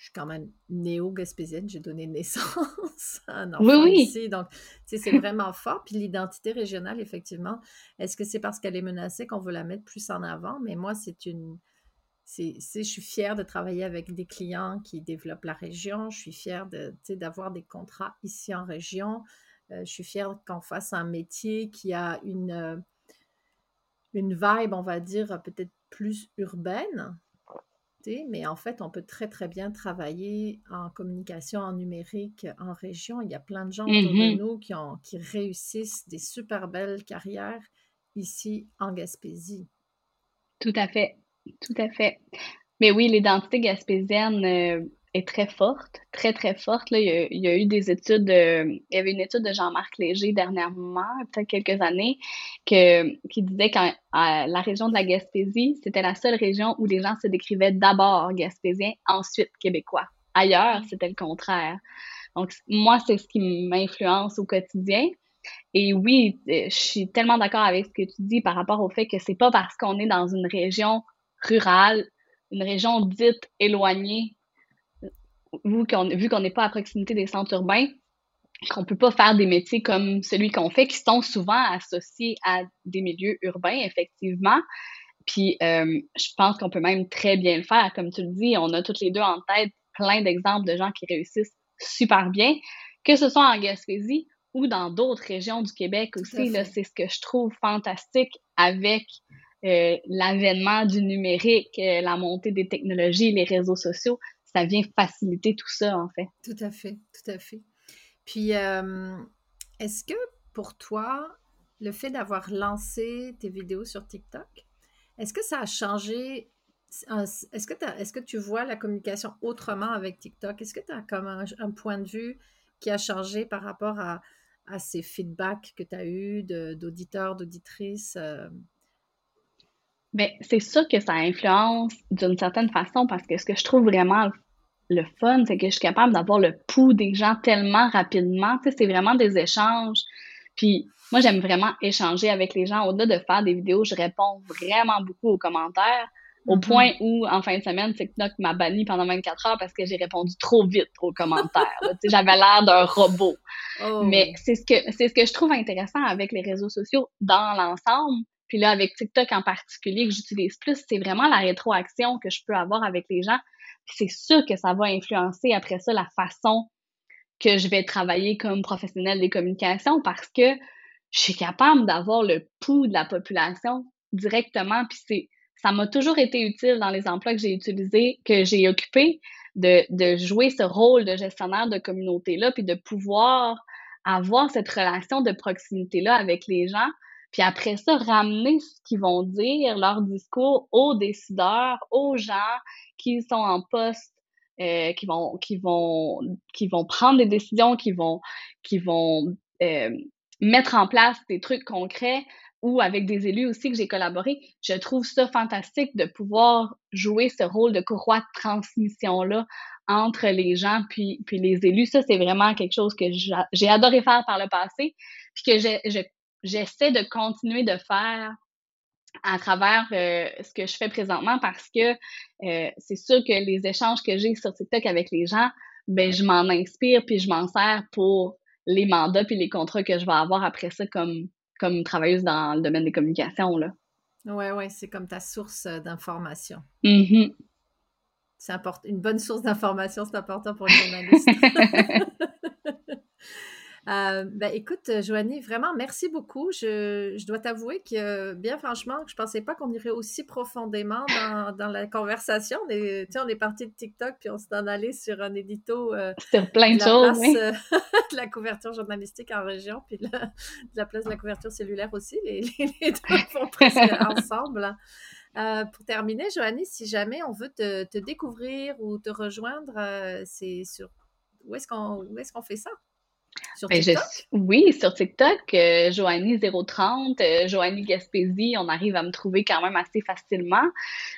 je 0.00 0.06
suis 0.06 0.12
quand 0.14 0.24
même 0.24 0.50
néo-gaspésienne, 0.70 1.68
j'ai 1.68 1.78
donné 1.78 2.06
naissance 2.06 3.20
à 3.26 3.34
un 3.34 3.52
enfant 3.52 3.84
ici. 3.84 4.30
Donc, 4.30 4.46
c'est 4.86 5.18
vraiment 5.18 5.52
fort. 5.52 5.84
Puis 5.84 5.96
l'identité 5.96 6.52
régionale, 6.52 7.02
effectivement, 7.02 7.60
est-ce 7.98 8.16
que 8.16 8.24
c'est 8.24 8.40
parce 8.40 8.58
qu'elle 8.58 8.76
est 8.76 8.82
menacée 8.82 9.26
qu'on 9.26 9.40
veut 9.40 9.52
la 9.52 9.62
mettre 9.62 9.84
plus 9.84 10.08
en 10.08 10.22
avant? 10.22 10.58
Mais 10.60 10.74
moi, 10.74 10.94
c'est 10.94 11.26
une. 11.26 11.58
C'est, 12.24 12.56
je 12.58 12.82
suis 12.82 13.02
fière 13.02 13.36
de 13.36 13.42
travailler 13.42 13.84
avec 13.84 14.14
des 14.14 14.24
clients 14.24 14.80
qui 14.82 15.02
développent 15.02 15.44
la 15.44 15.52
région. 15.52 16.08
Je 16.08 16.18
suis 16.18 16.32
fière 16.32 16.66
de, 16.66 16.96
d'avoir 17.10 17.50
des 17.50 17.64
contrats 17.64 18.16
ici 18.22 18.54
en 18.54 18.64
région. 18.64 19.22
Euh, 19.70 19.84
je 19.84 19.92
suis 19.92 20.04
fière 20.04 20.38
qu'on 20.46 20.62
fasse 20.62 20.94
un 20.94 21.04
métier 21.04 21.68
qui 21.68 21.92
a 21.92 22.20
une, 22.24 22.52
euh, 22.52 22.76
une 24.14 24.32
vibe, 24.32 24.72
on 24.72 24.82
va 24.82 24.98
dire, 24.98 25.42
peut-être 25.42 25.72
plus 25.90 26.30
urbaine 26.38 27.18
mais 28.28 28.46
en 28.46 28.56
fait, 28.56 28.82
on 28.82 28.90
peut 28.90 29.02
très, 29.02 29.28
très 29.28 29.48
bien 29.48 29.70
travailler 29.70 30.60
en 30.70 30.90
communication, 30.90 31.60
en 31.60 31.72
numérique, 31.72 32.46
en 32.58 32.72
région. 32.72 33.20
Il 33.20 33.30
y 33.30 33.34
a 33.34 33.40
plein 33.40 33.66
de 33.66 33.72
gens 33.72 33.84
autour 33.84 34.12
de 34.12 34.34
mmh 34.34 34.38
nous 34.38 34.58
qui, 34.58 34.74
ont, 34.74 34.96
qui 35.02 35.18
réussissent 35.18 36.08
des 36.08 36.18
super 36.18 36.68
belles 36.68 37.04
carrières 37.04 37.62
ici 38.16 38.68
en 38.78 38.92
Gaspésie. 38.92 39.68
Tout 40.60 40.72
à 40.76 40.88
fait, 40.88 41.16
tout 41.60 41.74
à 41.76 41.88
fait. 41.90 42.18
Mais 42.80 42.90
oui, 42.90 43.08
l'identité 43.08 43.60
gaspésienne, 43.60 44.44
euh, 44.44 44.84
est 45.12 45.26
très 45.26 45.46
forte, 45.46 46.00
très, 46.12 46.32
très 46.32 46.54
forte. 46.54 46.90
Là. 46.90 46.98
Il, 46.98 47.40
y 47.40 47.48
a, 47.48 47.56
eu 47.56 47.66
des 47.66 47.90
études, 47.90 48.30
euh, 48.30 48.64
il 48.66 48.96
y 48.96 48.98
avait 48.98 49.12
une 49.12 49.20
étude 49.20 49.42
de 49.42 49.52
Jean-Marc 49.52 49.98
Léger 49.98 50.32
dernièrement, 50.32 51.02
peut-être 51.32 51.48
quelques 51.48 51.80
années, 51.82 52.18
que, 52.66 53.16
qui 53.28 53.42
disait 53.42 53.70
que 53.70 53.78
la 54.12 54.60
région 54.60 54.88
de 54.88 54.94
la 54.94 55.04
Gaspésie, 55.04 55.78
c'était 55.82 56.02
la 56.02 56.14
seule 56.14 56.36
région 56.36 56.74
où 56.78 56.86
les 56.86 57.02
gens 57.02 57.16
se 57.20 57.28
décrivaient 57.28 57.72
d'abord 57.72 58.32
gaspésiens, 58.32 58.92
ensuite 59.06 59.50
québécois. 59.60 60.06
Ailleurs, 60.34 60.82
c'était 60.88 61.08
le 61.08 61.14
contraire. 61.14 61.78
Donc, 62.36 62.52
moi, 62.68 62.98
c'est 63.04 63.18
ce 63.18 63.26
qui 63.26 63.40
m'influence 63.68 64.38
au 64.38 64.44
quotidien. 64.44 65.08
Et 65.74 65.92
oui, 65.92 66.40
euh, 66.48 66.66
je 66.68 66.76
suis 66.76 67.10
tellement 67.10 67.38
d'accord 67.38 67.62
avec 67.62 67.86
ce 67.86 67.90
que 67.90 68.02
tu 68.02 68.22
dis 68.22 68.40
par 68.40 68.54
rapport 68.54 68.80
au 68.80 68.90
fait 68.90 69.06
que 69.06 69.18
c'est 69.18 69.34
pas 69.34 69.50
parce 69.50 69.76
qu'on 69.76 69.98
est 69.98 70.06
dans 70.06 70.28
une 70.28 70.46
région 70.46 71.02
rurale, 71.42 72.06
une 72.52 72.62
région 72.62 73.00
dite 73.00 73.50
éloignée 73.58 74.36
vu 75.64 75.86
qu'on 75.86 76.40
n'est 76.40 76.50
pas 76.50 76.64
à 76.64 76.68
proximité 76.68 77.14
des 77.14 77.26
centres 77.26 77.54
urbains, 77.54 77.86
qu'on 78.68 78.84
peut 78.84 78.96
pas 78.96 79.10
faire 79.10 79.36
des 79.36 79.46
métiers 79.46 79.82
comme 79.82 80.22
celui 80.22 80.50
qu'on 80.50 80.70
fait, 80.70 80.86
qui 80.86 80.98
sont 80.98 81.22
souvent 81.22 81.62
associés 81.72 82.36
à 82.44 82.62
des 82.84 83.00
milieux 83.00 83.38
urbains, 83.42 83.78
effectivement. 83.84 84.60
Puis, 85.26 85.56
euh, 85.62 86.00
je 86.16 86.28
pense 86.36 86.58
qu'on 86.58 86.70
peut 86.70 86.80
même 86.80 87.08
très 87.08 87.36
bien 87.36 87.56
le 87.56 87.62
faire. 87.62 87.92
Comme 87.94 88.10
tu 88.10 88.22
le 88.22 88.32
dis, 88.32 88.56
on 88.58 88.72
a 88.72 88.82
toutes 88.82 89.00
les 89.00 89.10
deux 89.10 89.20
en 89.20 89.40
tête 89.48 89.70
plein 89.94 90.22
d'exemples 90.22 90.70
de 90.70 90.76
gens 90.76 90.92
qui 90.92 91.06
réussissent 91.08 91.56
super 91.78 92.30
bien, 92.30 92.54
que 93.04 93.16
ce 93.16 93.28
soit 93.28 93.48
en 93.48 93.58
Gaspésie 93.58 94.26
ou 94.52 94.66
dans 94.66 94.90
d'autres 94.90 95.22
régions 95.22 95.62
du 95.62 95.72
Québec 95.72 96.16
aussi. 96.16 96.52
C'est 96.52 96.84
ce 96.84 96.90
que 96.94 97.08
je 97.08 97.20
trouve 97.20 97.52
fantastique 97.60 98.32
avec 98.56 99.04
euh, 99.64 99.96
l'avènement 100.06 100.86
du 100.86 101.02
numérique, 101.02 101.78
euh, 101.78 102.00
la 102.00 102.16
montée 102.16 102.50
des 102.50 102.68
technologies, 102.68 103.32
les 103.32 103.44
réseaux 103.44 103.76
sociaux 103.76 104.18
ça 104.54 104.64
vient 104.64 104.82
faciliter 104.98 105.54
tout 105.56 105.68
ça, 105.68 105.96
en 105.96 106.08
fait. 106.10 106.28
Tout 106.42 106.56
à 106.60 106.70
fait, 106.70 106.98
tout 107.12 107.30
à 107.30 107.38
fait. 107.38 107.62
Puis, 108.24 108.54
euh, 108.54 109.16
est-ce 109.78 110.04
que 110.04 110.14
pour 110.52 110.76
toi, 110.76 111.36
le 111.80 111.92
fait 111.92 112.10
d'avoir 112.10 112.50
lancé 112.50 113.36
tes 113.38 113.48
vidéos 113.48 113.84
sur 113.84 114.06
TikTok, 114.06 114.66
est-ce 115.18 115.32
que 115.32 115.44
ça 115.44 115.60
a 115.60 115.66
changé 115.66 116.50
est-ce 116.90 117.66
que, 117.66 117.74
est 118.00 118.12
que 118.12 118.20
tu 118.20 118.36
vois 118.38 118.64
la 118.64 118.74
communication 118.74 119.34
autrement 119.42 119.90
avec 119.90 120.18
TikTok? 120.18 120.60
Est-ce 120.60 120.74
que 120.74 120.80
tu 120.80 120.92
as 120.92 121.02
comme 121.02 121.28
un, 121.28 121.70
point 121.70 121.98
de 121.98 122.08
vue 122.08 122.38
qui 122.80 122.90
a 122.90 122.98
changé 122.98 123.46
par 123.46 123.62
rapport 123.62 123.98
à, 124.00 124.20
ces 124.78 125.02
feedbacks 125.02 125.72
que 125.76 125.82
tu 125.82 125.94
as 125.94 126.04
eus 126.04 126.42
d'auditeurs, 126.42 127.36
d'auditrices? 127.36 128.16
Euh? 128.16 128.48
Ben, 130.12 130.28
c'est 130.40 130.60
sûr 130.60 130.88
que 130.88 130.98
ça 131.00 131.12
influence 131.12 131.94
d'une 132.10 132.36
certaine 132.36 132.70
façon 132.70 133.06
parce 133.06 133.26
que 133.26 133.36
ce 133.36 133.44
que 133.44 133.54
je 133.54 133.62
trouve 133.62 133.84
vraiment 133.84 134.28
le 134.88 135.04
fun, 135.20 135.44
c'est 135.46 135.56
que 135.56 135.66
je 135.66 135.72
suis 135.72 135.80
capable 135.80 136.12
d'avoir 136.12 136.40
le 136.40 136.58
pouls 136.66 136.94
des 136.94 137.14
gens 137.14 137.36
tellement 137.42 137.88
rapidement. 137.90 138.58
Tu 138.58 138.70
sais, 138.70 138.76
c'est 138.78 138.86
vraiment 138.86 139.14
des 139.14 139.38
échanges. 139.38 140.00
Puis 140.56 140.88
moi, 141.12 141.20
j'aime 141.20 141.40
vraiment 141.40 141.72
échanger 141.80 142.28
avec 142.28 142.54
les 142.54 142.66
gens. 142.66 142.86
Au-delà 142.86 143.18
de 143.18 143.24
faire 143.24 143.42
des 143.44 143.54
vidéos, 143.54 143.84
je 143.84 143.94
réponds 143.94 144.42
vraiment 144.48 145.00
beaucoup 145.02 145.30
aux 145.30 145.38
commentaires. 145.38 146.08
Au 146.46 146.56
mm-hmm. 146.56 146.60
point 146.60 146.92
où, 147.00 147.26
en 147.28 147.42
fin 147.42 147.58
de 147.58 147.62
semaine, 147.62 147.92
TikTok 147.94 148.32
m'a 148.38 148.54
banni 148.54 148.84
pendant 148.84 149.06
24 149.06 149.46
heures 149.46 149.58
parce 149.58 149.72
que 149.72 149.84
j'ai 149.84 149.96
répondu 149.96 150.34
trop 150.40 150.66
vite 150.66 150.90
aux 151.00 151.12
commentaires. 151.12 151.80
j'avais 152.04 152.36
l'air 152.36 152.64
d'un 152.64 152.84
robot. 152.84 153.36
Oh. 153.84 154.02
Mais 154.04 154.32
c'est 154.36 154.54
ce 154.54 154.64
que 154.64 154.90
c'est 154.92 155.08
ce 155.08 155.14
que 155.14 155.26
je 155.26 155.32
trouve 155.32 155.52
intéressant 155.52 156.02
avec 156.02 156.32
les 156.32 156.40
réseaux 156.40 156.70
sociaux 156.70 157.08
dans 157.20 157.54
l'ensemble, 157.56 158.24
puis 158.50 158.58
là, 158.58 158.70
avec 158.70 158.96
TikTok 158.96 159.30
en 159.30 159.42
particulier, 159.42 160.08
que 160.08 160.12
j'utilise 160.12 160.58
plus, 160.58 160.82
c'est 160.88 160.98
vraiment 160.98 161.28
la 161.28 161.36
rétroaction 161.36 162.18
que 162.18 162.30
je 162.30 162.40
peux 162.44 162.54
avoir 162.54 162.82
avec 162.82 163.06
les 163.08 163.22
gens. 163.22 163.38
C'est 163.86 164.08
sûr 164.08 164.44
que 164.44 164.56
ça 164.56 164.74
va 164.74 164.86
influencer 164.86 165.52
après 165.52 165.78
ça 165.78 165.92
la 165.92 166.08
façon 166.16 166.68
que 167.38 167.58
je 167.58 167.68
vais 167.68 167.84
travailler 167.84 168.36
comme 168.36 168.62
professionnel 168.62 169.20
des 169.20 169.30
communications 169.30 170.02
parce 170.02 170.26
que 170.28 170.52
je 171.12 171.20
suis 171.20 171.34
capable 171.34 171.86
d'avoir 171.86 172.24
le 172.24 172.48
pouls 172.58 172.88
de 172.88 172.92
la 172.92 173.04
population 173.04 173.84
directement. 174.12 174.84
Puis 174.90 174.98
c'est, 175.06 175.28
ça 175.62 175.70
m'a 175.70 175.86
toujours 175.86 176.18
été 176.18 176.42
utile 176.42 176.80
dans 176.80 176.90
les 176.90 177.06
emplois 177.06 177.32
que 177.32 177.38
j'ai 177.38 177.54
utilisés, 177.54 178.18
que 178.24 178.42
j'ai 178.42 178.68
occupés, 178.68 179.20
de, 179.54 179.84
de 179.90 180.16
jouer 180.16 180.50
ce 180.50 180.64
rôle 180.64 181.04
de 181.04 181.16
gestionnaire 181.16 181.68
de 181.68 181.78
communauté-là, 181.78 182.50
puis 182.50 182.64
de 182.64 182.74
pouvoir 182.74 183.64
avoir 184.04 184.50
cette 184.50 184.68
relation 184.68 185.20
de 185.20 185.30
proximité-là 185.30 186.16
avec 186.16 186.48
les 186.48 186.66
gens 186.66 186.88
puis 187.32 187.42
après 187.42 187.76
ça, 187.76 187.96
ramener 187.96 188.58
ce 188.60 188.80
qu'ils 188.84 189.00
vont 189.00 189.22
dire, 189.22 189.76
leur 189.76 190.02
discours 190.02 190.68
aux 190.72 190.94
décideurs, 190.94 191.78
aux 191.90 192.16
gens 192.16 192.34
qui 192.98 193.22
sont 193.22 193.36
en 193.36 193.62
poste, 193.62 194.14
euh, 194.60 194.92
qui 194.92 195.06
vont, 195.06 195.38
qui 195.38 195.56
vont, 195.56 196.20
qui 196.52 196.68
vont 196.68 196.84
prendre 196.84 197.18
des 197.18 197.26
décisions, 197.26 197.76
qui 197.76 197.92
vont, 197.92 198.20
qui 198.62 198.78
vont 198.78 199.36
euh, 199.62 199.90
mettre 200.40 200.74
en 200.74 200.86
place 200.86 201.16
des 201.28 201.40
trucs 201.40 201.64
concrets 201.64 202.24
ou 202.62 202.80
avec 202.80 203.06
des 203.06 203.26
élus 203.26 203.46
aussi 203.46 203.70
que 203.70 203.76
j'ai 203.76 203.88
collaboré, 203.88 204.38
je 204.62 204.74
trouve 204.74 205.06
ça 205.06 205.26
fantastique 205.28 205.96
de 205.96 206.04
pouvoir 206.04 206.74
jouer 206.92 207.30
ce 207.30 207.42
rôle 207.42 207.72
de 207.72 207.80
courroie 207.80 208.20
de 208.20 208.40
transmission-là 208.40 209.46
entre 209.88 210.26
les 210.28 210.56
gens 210.56 210.82
puis, 210.90 211.20
puis 211.26 211.38
les 211.38 211.58
élus. 211.62 211.86
Ça, 211.86 212.02
c'est 212.02 212.18
vraiment 212.18 212.54
quelque 212.54 212.74
chose 212.74 212.94
que 212.94 213.06
j'ai 213.52 213.68
adoré 213.68 214.02
faire 214.02 214.24
par 214.26 214.38
le 214.38 214.48
passé, 214.48 214.94
puis 215.34 215.44
que 215.46 215.58
j'essaie 216.42 216.92
de 216.92 217.06
continuer 217.08 217.64
de 217.64 217.76
faire 217.86 218.34
à 219.22 219.38
travers 219.38 219.86
euh, 219.92 220.28
ce 220.42 220.52
que 220.54 220.66
je 220.66 220.76
fais 220.76 220.88
présentement 220.88 221.38
parce 221.40 221.68
que 221.74 221.92
euh, 221.92 222.70
c'est 222.78 222.96
sûr 222.96 223.18
que 223.26 223.32
les 223.44 223.60
échanges 223.64 224.02
que 224.02 224.16
j'ai 224.16 224.34
sur 224.34 224.54
TikTok 224.54 224.86
avec 224.86 225.10
les 225.10 225.26
gens, 225.26 225.50
ben 225.88 226.12
je 226.12 226.24
m'en 226.24 226.48
inspire 226.48 227.04
puis 227.04 227.18
je 227.18 227.28
m'en 227.28 227.48
sers 227.48 227.82
pour 227.92 228.36
les 228.66 228.86
mandats 228.86 229.24
puis 229.24 229.36
les 229.36 229.48
contrats 229.48 229.82
que 229.82 229.98
je 229.98 230.06
vais 230.06 230.12
avoir 230.12 230.44
après 230.44 230.70
ça 230.70 230.86
comme 230.86 231.28
comme 231.58 231.82
travailleuse 231.82 232.22
dans 232.22 232.54
le 232.54 232.62
domaine 232.62 232.84
des 232.84 232.92
communications 232.92 233.56
là. 233.58 233.72
Ouais 234.26 234.52
ouais, 234.52 234.68
c'est 234.68 234.88
comme 234.88 235.08
ta 235.08 235.20
source 235.20 235.66
euh, 235.66 235.80
d'information. 235.80 236.58
Mm-hmm. 236.84 237.34
C'est 238.38 238.52
important, 238.52 238.88
une 238.88 239.00
bonne 239.00 239.18
source 239.18 239.42
d'information, 239.42 240.04
c'est 240.04 240.16
important 240.16 240.54
pour 240.54 240.66
les 240.66 240.72
journaliste. 240.72 241.28
Euh, 243.88 244.24
ben, 244.30 244.50
écoute, 244.52 244.88
euh, 244.88 245.00
Joanie, 245.00 245.40
vraiment, 245.40 245.74
merci 245.74 246.08
beaucoup. 246.08 246.52
Je, 246.52 247.14
je 247.16 247.26
dois 247.26 247.38
t'avouer 247.38 247.80
que, 247.80 248.34
bien 248.34 248.58
franchement, 248.58 248.98
je 249.06 249.14
pensais 249.14 249.40
pas 249.40 249.54
qu'on 249.54 249.72
irait 249.72 249.90
aussi 249.90 250.24
profondément 250.24 251.04
dans, 251.08 251.56
dans 251.56 251.68
la 251.68 251.86
conversation. 251.86 252.58
On 252.66 252.70
est, 252.70 253.08
on 253.16 253.28
est 253.28 253.36
parti 253.36 253.66
de 253.66 253.72
TikTok, 253.72 254.16
puis 254.20 254.30
on 254.30 254.38
s'est 254.38 254.54
en 254.54 254.66
allé 254.66 254.92
sur 254.92 255.22
un 255.22 255.34
édito 255.34 255.94
euh, 255.94 256.12
sur 256.30 256.50
plein 256.50 256.76
de, 256.76 256.80
choses, 256.80 257.18
oui. 257.18 257.34
de 258.12 258.16
la 258.16 258.26
couverture 258.26 258.74
journalistique 258.74 259.30
en 259.30 259.44
région, 259.44 259.82
puis 259.88 259.96
de 259.96 260.08
la, 260.74 260.86
place 260.86 261.04
de 261.04 261.10
la 261.10 261.16
couverture 261.16 261.50
cellulaire 261.50 261.92
aussi. 261.92 262.18
Les, 262.24 262.40
les, 262.80 262.92
deux 262.92 263.16
vont 263.34 263.48
presque 263.48 263.78
ensemble. 264.00 264.76
pour 265.72 265.84
terminer, 265.86 266.28
Joanie, 266.34 266.66
si 266.66 266.86
jamais 266.86 267.22
on 267.22 267.32
veut 267.32 267.50
te, 267.50 267.84
te 267.84 267.98
découvrir 267.98 268.74
ou 268.78 268.98
te 268.98 269.10
rejoindre, 269.10 269.72
c'est 270.26 270.64
sur 270.64 270.90
où 271.46 271.54
est-ce 271.54 271.66
qu'on 271.66 272.04
est 272.18 272.30
qu'on 272.30 272.42
fait 272.42 272.56
ça? 272.56 272.70
Sur 273.56 273.68
ben, 273.68 273.82
oui, 274.32 274.72
sur 274.72 274.94
TikTok, 274.94 275.52
euh, 275.52 275.90
Joanie030, 275.90 277.20
euh, 277.20 277.46
Joanie 277.46 277.82
Gaspésie, 277.82 278.54
on 278.58 278.68
arrive 278.68 278.96
à 278.96 279.02
me 279.02 279.10
trouver 279.10 279.44
quand 279.44 279.60
même 279.60 279.76
assez 279.76 280.00
facilement. 280.00 280.64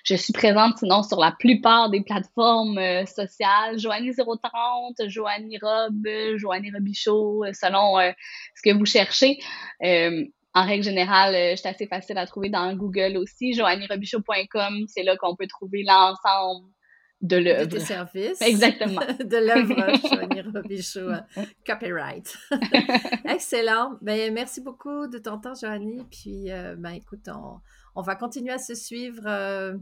Je 0.05 0.17
suis 0.17 0.33
présente 0.33 0.79
sinon 0.79 1.05
sur 1.05 1.21
la 1.21 1.33
plupart 1.39 1.91
des 1.91 2.01
plateformes 2.01 2.79
euh, 2.79 3.07
sociales. 3.07 3.77
Joanie030, 3.77 5.09
Joanie 5.09 5.59
Rob, 5.63 6.09
Joanie 6.37 6.73
Robichaud, 6.73 7.45
selon 7.53 7.99
ce 8.57 8.63
que 8.63 8.77
vous 8.77 8.87
cherchez. 8.87 9.39
en 9.81 10.67
règle 10.67 10.85
générale, 10.85 11.35
je 11.53 11.57
suis 11.57 11.69
assez 11.69 11.87
facile 11.87 12.19
à 12.19 12.27
trouver 12.27 12.51
dans 12.51 12.75
Google 12.75 13.19
aussi. 13.19 13.53
JoannieRobichaud.com, 13.55 14.87
c'est 14.89 15.05
là 15.05 15.17
qu'on 15.17 15.37
peut 15.37 15.47
trouver 15.47 15.85
l'ensemble 15.87 16.67
de 17.23 17.37
l'œuvre. 17.37 17.67
De 17.67 17.79
services. 17.79 18.43
Exactement. 18.43 19.01
de 19.21 19.37
l'œuvre 19.37 20.09
Joanie 20.13 20.43
Robichaud. 20.43 21.13
Copyright. 21.65 22.37
Excellent. 23.25 23.97
Ben, 24.03 24.33
merci 24.35 24.61
beaucoup 24.61 25.07
de 25.07 25.19
ton 25.19 25.39
temps, 25.39 25.55
Joanie. 25.55 26.03
Puis, 26.11 26.51
euh, 26.51 26.75
ben, 26.77 26.91
écoute, 26.91 27.29
on, 27.29 27.61
on, 27.95 28.03
va 28.03 28.17
continuer 28.17 28.53
à 28.53 28.59
se 28.59 28.75
suivre 28.75 29.23
euh, 29.27 29.75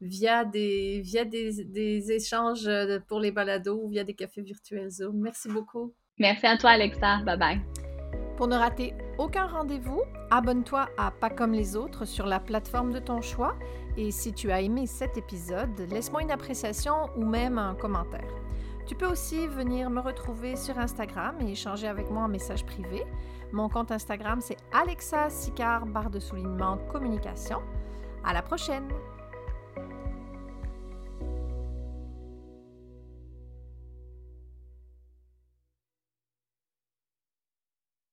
via, 0.00 0.44
des, 0.44 1.02
via 1.04 1.24
des, 1.24 1.64
des, 1.64 2.12
échanges 2.12 2.66
euh, 2.66 2.98
pour 3.06 3.20
les 3.20 3.30
balados 3.30 3.78
ou 3.84 3.88
via 3.88 4.02
des 4.02 4.14
cafés 4.14 4.42
virtuels 4.42 4.90
Zoom. 4.90 5.20
Merci 5.20 5.48
beaucoup. 5.48 5.94
Merci 6.18 6.46
à 6.46 6.56
toi, 6.56 6.70
Alexa. 6.70 7.18
Bye 7.24 7.38
bye. 7.38 7.89
Pour 8.40 8.48
ne 8.48 8.56
rater 8.56 8.94
aucun 9.18 9.46
rendez-vous, 9.46 10.00
abonne-toi 10.30 10.88
à 10.96 11.10
Pas 11.10 11.28
comme 11.28 11.52
les 11.52 11.76
autres 11.76 12.06
sur 12.06 12.24
la 12.24 12.40
plateforme 12.40 12.90
de 12.90 12.98
ton 12.98 13.20
choix 13.20 13.54
et 13.98 14.10
si 14.10 14.32
tu 14.32 14.50
as 14.50 14.62
aimé 14.62 14.86
cet 14.86 15.18
épisode, 15.18 15.78
laisse-moi 15.90 16.22
une 16.22 16.30
appréciation 16.30 17.10
ou 17.16 17.26
même 17.26 17.58
un 17.58 17.74
commentaire. 17.74 18.32
Tu 18.86 18.94
peux 18.94 19.04
aussi 19.04 19.46
venir 19.46 19.90
me 19.90 20.00
retrouver 20.00 20.56
sur 20.56 20.78
Instagram 20.78 21.36
et 21.42 21.50
échanger 21.50 21.86
avec 21.86 22.10
moi 22.10 22.22
en 22.22 22.28
message 22.28 22.64
privé. 22.64 23.04
Mon 23.52 23.68
compte 23.68 23.92
Instagram, 23.92 24.40
c'est 24.40 24.56
Alexa 24.72 25.28
Sicard, 25.28 25.84
barre 25.84 26.08
de 26.08 26.18
soulignement 26.18 26.78
communication. 26.90 27.58
À 28.24 28.32
la 28.32 28.40
prochaine! 28.40 28.88